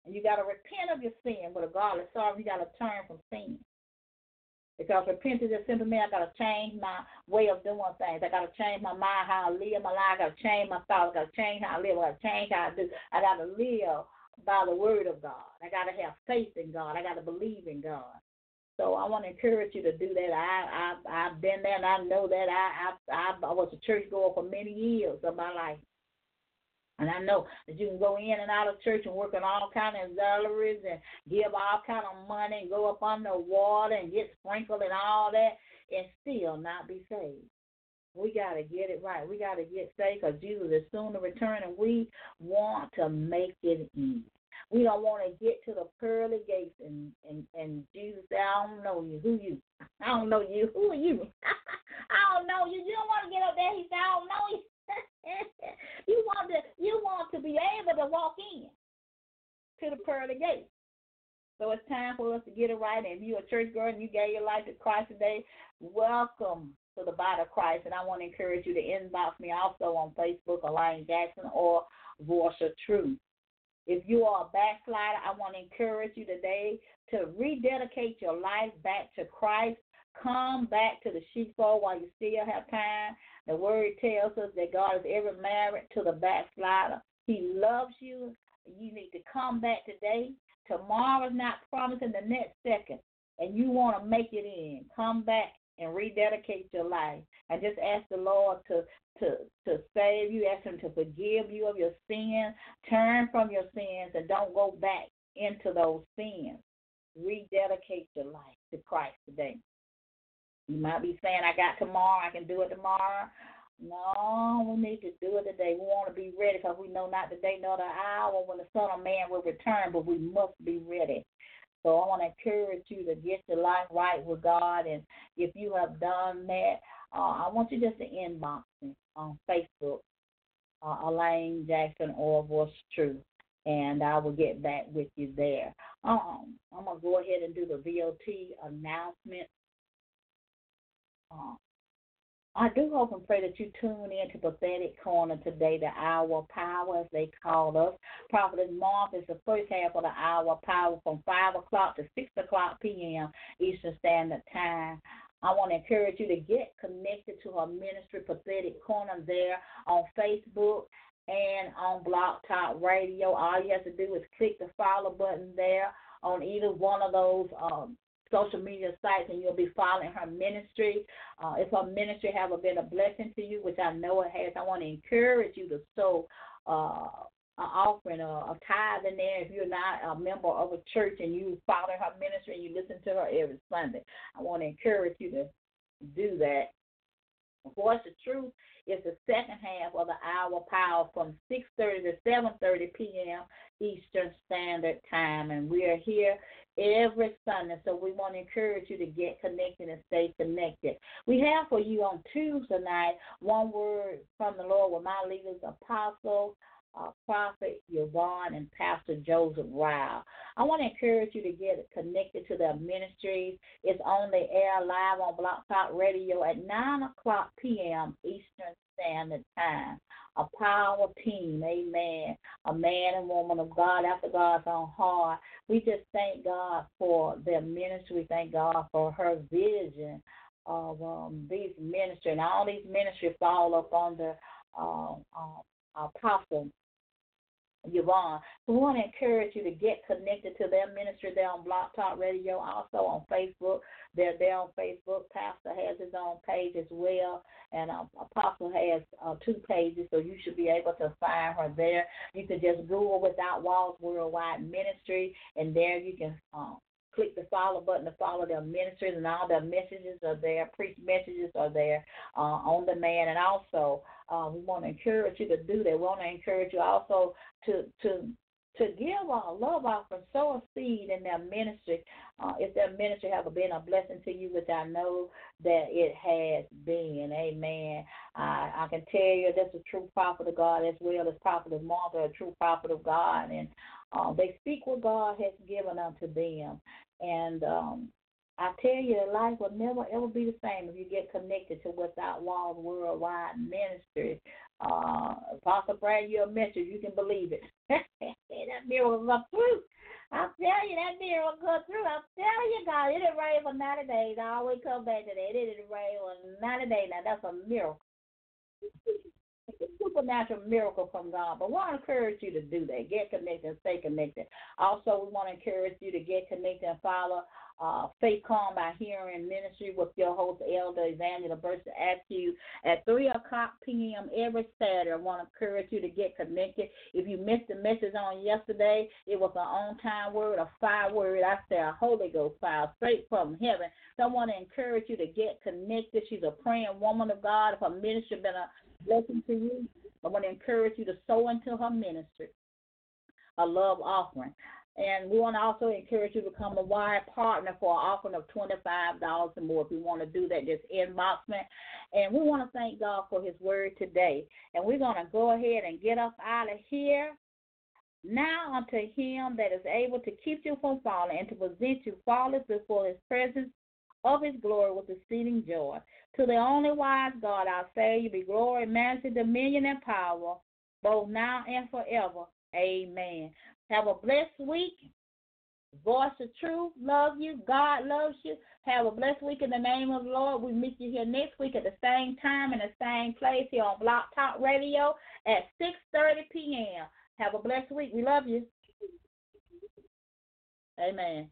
[0.05, 2.37] And you got to repent of your sin with a godly sorrow.
[2.37, 3.59] You got to turn from sin.
[4.79, 8.23] Because repentance is simply means I got to change my way of doing things.
[8.23, 10.15] I got to change my mind, how I live my life.
[10.15, 11.17] I got to change my thoughts.
[11.17, 11.99] I got to change how I live.
[11.99, 12.89] I got to change how I do.
[13.13, 14.07] I got to live
[14.47, 15.51] by the word of God.
[15.61, 16.97] I got to have faith in God.
[16.97, 18.23] I got to believe in God.
[18.79, 20.33] So I want to encourage you to do that.
[20.33, 24.05] I, I I've been there and I know that I I I was a church
[24.11, 25.79] goer for many years of my life.
[27.01, 29.45] And I know that you can go in and out of church and work in
[29.45, 31.01] all kind of auxiliaries and
[31.31, 35.31] give all kind of money and go up under water and get sprinkled and all
[35.31, 35.59] that
[35.97, 37.47] and still not be saved.
[38.15, 39.29] We got to get it right.
[39.29, 42.09] We got to get saved because Jesus is soon to return and we
[42.41, 44.25] want to make it in.
[44.71, 48.67] We don't want to get to the pearly gates and, and, and Jesus say, I
[48.67, 49.21] don't know you.
[49.23, 49.59] Who you?
[50.03, 50.71] I don't know you.
[50.75, 51.27] Who are you?
[52.11, 52.81] I don't know you.
[52.85, 53.77] You don't want to get up there.
[53.77, 54.63] He said, I don't know you.
[56.09, 58.69] you want to you want to be able to walk in
[59.81, 60.69] to the pearly gates.
[61.59, 63.05] So it's time for us to get it right.
[63.05, 65.45] And if you're a church girl and you gave your life to Christ today,
[65.81, 66.71] welcome.
[66.97, 67.83] to the body of Christ.
[67.85, 71.85] And I want to encourage you to inbox me also on Facebook, Elaine Jackson, or
[72.21, 73.19] Voice of Truth.
[73.89, 76.79] If you are a backslider, I want to encourage you today
[77.11, 79.79] to rededicate your life back to Christ.
[80.23, 83.17] Come back to the sheepfold while you still have time.
[83.47, 87.01] The word tells us that God is ever married to the backslider.
[87.27, 88.37] He loves you.
[88.79, 90.33] You need to come back today.
[90.67, 92.99] Tomorrow is not promising the next second,
[93.39, 94.85] and you want to make it in.
[94.95, 97.21] Come back and rededicate your life,
[97.51, 98.83] and just ask the Lord to
[99.21, 100.47] to to save you.
[100.47, 102.55] Ask Him to forgive you of your sins.
[102.89, 105.07] Turn from your sins and don't go back
[105.37, 106.59] into those sins.
[107.17, 109.57] Rededicate your life to Christ today.
[110.69, 113.27] You might be saying, I got tomorrow, I can do it tomorrow.
[113.81, 115.77] No, we need to do it today.
[115.79, 118.59] We want to be ready because we know not the day nor the hour when
[118.59, 121.25] the Son of Man will return, but we must be ready.
[121.83, 124.87] So I want to encourage you to get your life right with God.
[124.87, 125.03] And
[125.37, 126.77] if you have done that,
[127.15, 130.01] uh, I want you just to inbox me on Facebook,
[130.83, 133.17] uh, Elaine Jackson or Voice Truth,
[133.67, 135.75] and I will get back with you there.
[136.05, 139.49] Um, I'm going to go ahead and do the VOT announcement.
[141.31, 141.55] Uh,
[142.59, 146.45] I do hope and pray that you tune in to Prophetic Corner today, the hour
[146.53, 147.95] power, as they call us.
[148.31, 152.29] Prophetess Mark is the first half of the hour power from 5 o'clock to 6
[152.37, 153.31] o'clock p.m.
[153.61, 155.01] Eastern Standard Time.
[155.41, 160.03] I want to encourage you to get connected to her ministry, Prophetic Corner, there on
[160.19, 160.87] Facebook
[161.29, 163.35] and on Blog Talk Radio.
[163.35, 165.93] All you have to do is click the follow button there
[166.25, 167.97] on either one of those um,
[168.31, 171.05] social media sites and you'll be following her ministry.
[171.43, 174.53] Uh, if her ministry have been a blessing to you, which I know it has,
[174.57, 176.27] I want to encourage you to sow
[176.67, 177.09] uh,
[177.59, 181.19] an offering or a tithe in there if you're not a member of a church
[181.21, 184.03] and you follow her ministry and you listen to her every Sunday.
[184.39, 185.47] I want to encourage you to
[186.15, 186.73] do that.
[187.75, 188.53] Voice of Truth
[188.87, 193.43] is the second half of the hour power from 6.30 to 7.30 p.m.
[193.81, 195.51] Eastern Standard Time.
[195.51, 196.37] And we are here
[196.79, 197.81] every Sunday.
[197.85, 200.97] So we want to encourage you to get connected and stay connected.
[201.27, 205.61] We have for you on Tuesday night one word from the Lord with my leaders,
[205.63, 206.57] Apostle.
[206.99, 210.25] Uh, Prophet Yvonne and Pastor Joseph Ryle.
[210.57, 213.57] I want to encourage you to get connected to their ministries.
[213.85, 218.17] It's on the air live on Blog Talk Radio at 9 o'clock p.m.
[218.25, 220.01] Eastern Standard Time
[220.39, 225.41] a power team, amen, a man and woman of God after God's own heart.
[225.67, 228.25] We just thank God for their ministry.
[228.29, 230.23] Thank God for her vision
[230.65, 232.33] of um, these ministry.
[232.33, 234.35] And all these ministries fall up under
[234.79, 236.71] uh, uh, Apostle
[237.85, 238.41] Yvonne.
[238.67, 242.19] We want to encourage you to get connected to their ministry there on Blog Talk
[242.19, 243.81] Radio, also on Facebook.
[244.15, 245.31] They're there on Facebook.
[245.33, 250.19] Pastor has his own page as well, and uh, Apostle has uh, two pages, so
[250.19, 252.07] you should be able to find her there.
[252.35, 256.79] You can just Google Without Walls Worldwide Ministry, and there you can um,
[257.19, 260.71] click the follow button to follow their ministries, and all their messages are there.
[260.77, 262.05] Preach messages are there
[262.37, 265.91] uh, on demand, and also uh, we want to encourage you to do that.
[265.91, 267.35] We want to encourage you also
[267.67, 268.29] to to
[268.77, 272.05] to give a love offering, sow a seed in their ministry.
[272.39, 275.31] Uh, if their ministry have been a blessing to you, which I know
[275.65, 278.05] that it has been, amen.
[278.37, 281.73] I, I can tell you that's a true prophet of God as well as prophet
[281.73, 283.67] of Martha, a true prophet of God, and
[284.13, 286.81] uh, they speak what God has given unto them.
[287.21, 288.09] And um,
[288.59, 291.91] I tell you, life will never ever be the same if you get connected to
[291.91, 294.41] Without Walls Worldwide Ministry.
[294.81, 296.89] Uh, Apostle Brad, you're a message.
[296.91, 297.63] You can believe it.
[297.89, 299.83] that miracle come through.
[300.31, 302.05] I'm telling you, that miracle come through.
[302.05, 304.37] I'm telling you, God, it didn't rain for 90 days.
[304.41, 305.51] I always come back to that.
[305.51, 307.09] It didn't rain for 90 days.
[307.11, 308.01] Now, that's a miracle.
[309.69, 311.59] It's a supernatural miracle from God.
[311.59, 313.11] But we want to encourage you to do that.
[313.11, 314.47] Get connected stay connected.
[314.79, 317.43] Also, we want to encourage you to get connected and follow
[317.81, 321.93] uh, Faith Calm by Hearing Ministry with your host, Elder Evangelina Burson,
[322.29, 322.55] you
[322.85, 324.29] at 3 o'clock p.m.
[324.37, 325.13] every Saturday.
[325.13, 326.89] I want to encourage you to get connected.
[327.15, 331.13] If you missed the message on yesterday, it was an on time word, a fire
[331.13, 331.43] word.
[331.45, 333.87] I say a Holy Ghost fire straight from heaven.
[334.17, 336.25] So I want to encourage you to get connected.
[336.29, 337.75] She's a praying woman of God.
[337.75, 338.69] If her ministry been a
[339.07, 339.89] blessing to you,
[340.25, 342.49] I want to encourage you to sow into her ministry
[343.59, 344.55] a love offering.
[344.97, 348.35] And we want to also encourage you to become a wide partner for an offering
[348.35, 349.85] of $25 or more.
[349.85, 351.59] If you want to do that, just inbox me.
[352.13, 354.45] And we want to thank God for his word today.
[354.75, 357.31] And we're going to go ahead and get us out of here.
[358.25, 362.17] Now unto him that is able to keep you from falling and to present you
[362.25, 363.69] flawless before his presence
[364.25, 365.99] of his glory with exceeding joy.
[366.37, 370.57] To the only wise God, our Savior, be glory, majesty, dominion, and power,
[371.03, 372.45] both now and forever.
[372.75, 373.51] Amen.
[373.91, 374.99] Have a blessed week.
[376.05, 377.61] Voice of truth, love you.
[377.67, 378.57] God loves you.
[378.83, 380.63] Have a blessed week in the name of the Lord.
[380.63, 383.85] We meet you here next week at the same time and the same place here
[383.85, 385.15] on Blog Talk Radio
[385.47, 387.07] at 6.30 p.m.
[387.39, 388.11] Have a blessed week.
[388.13, 388.65] We love you.
[391.01, 391.49] Amen.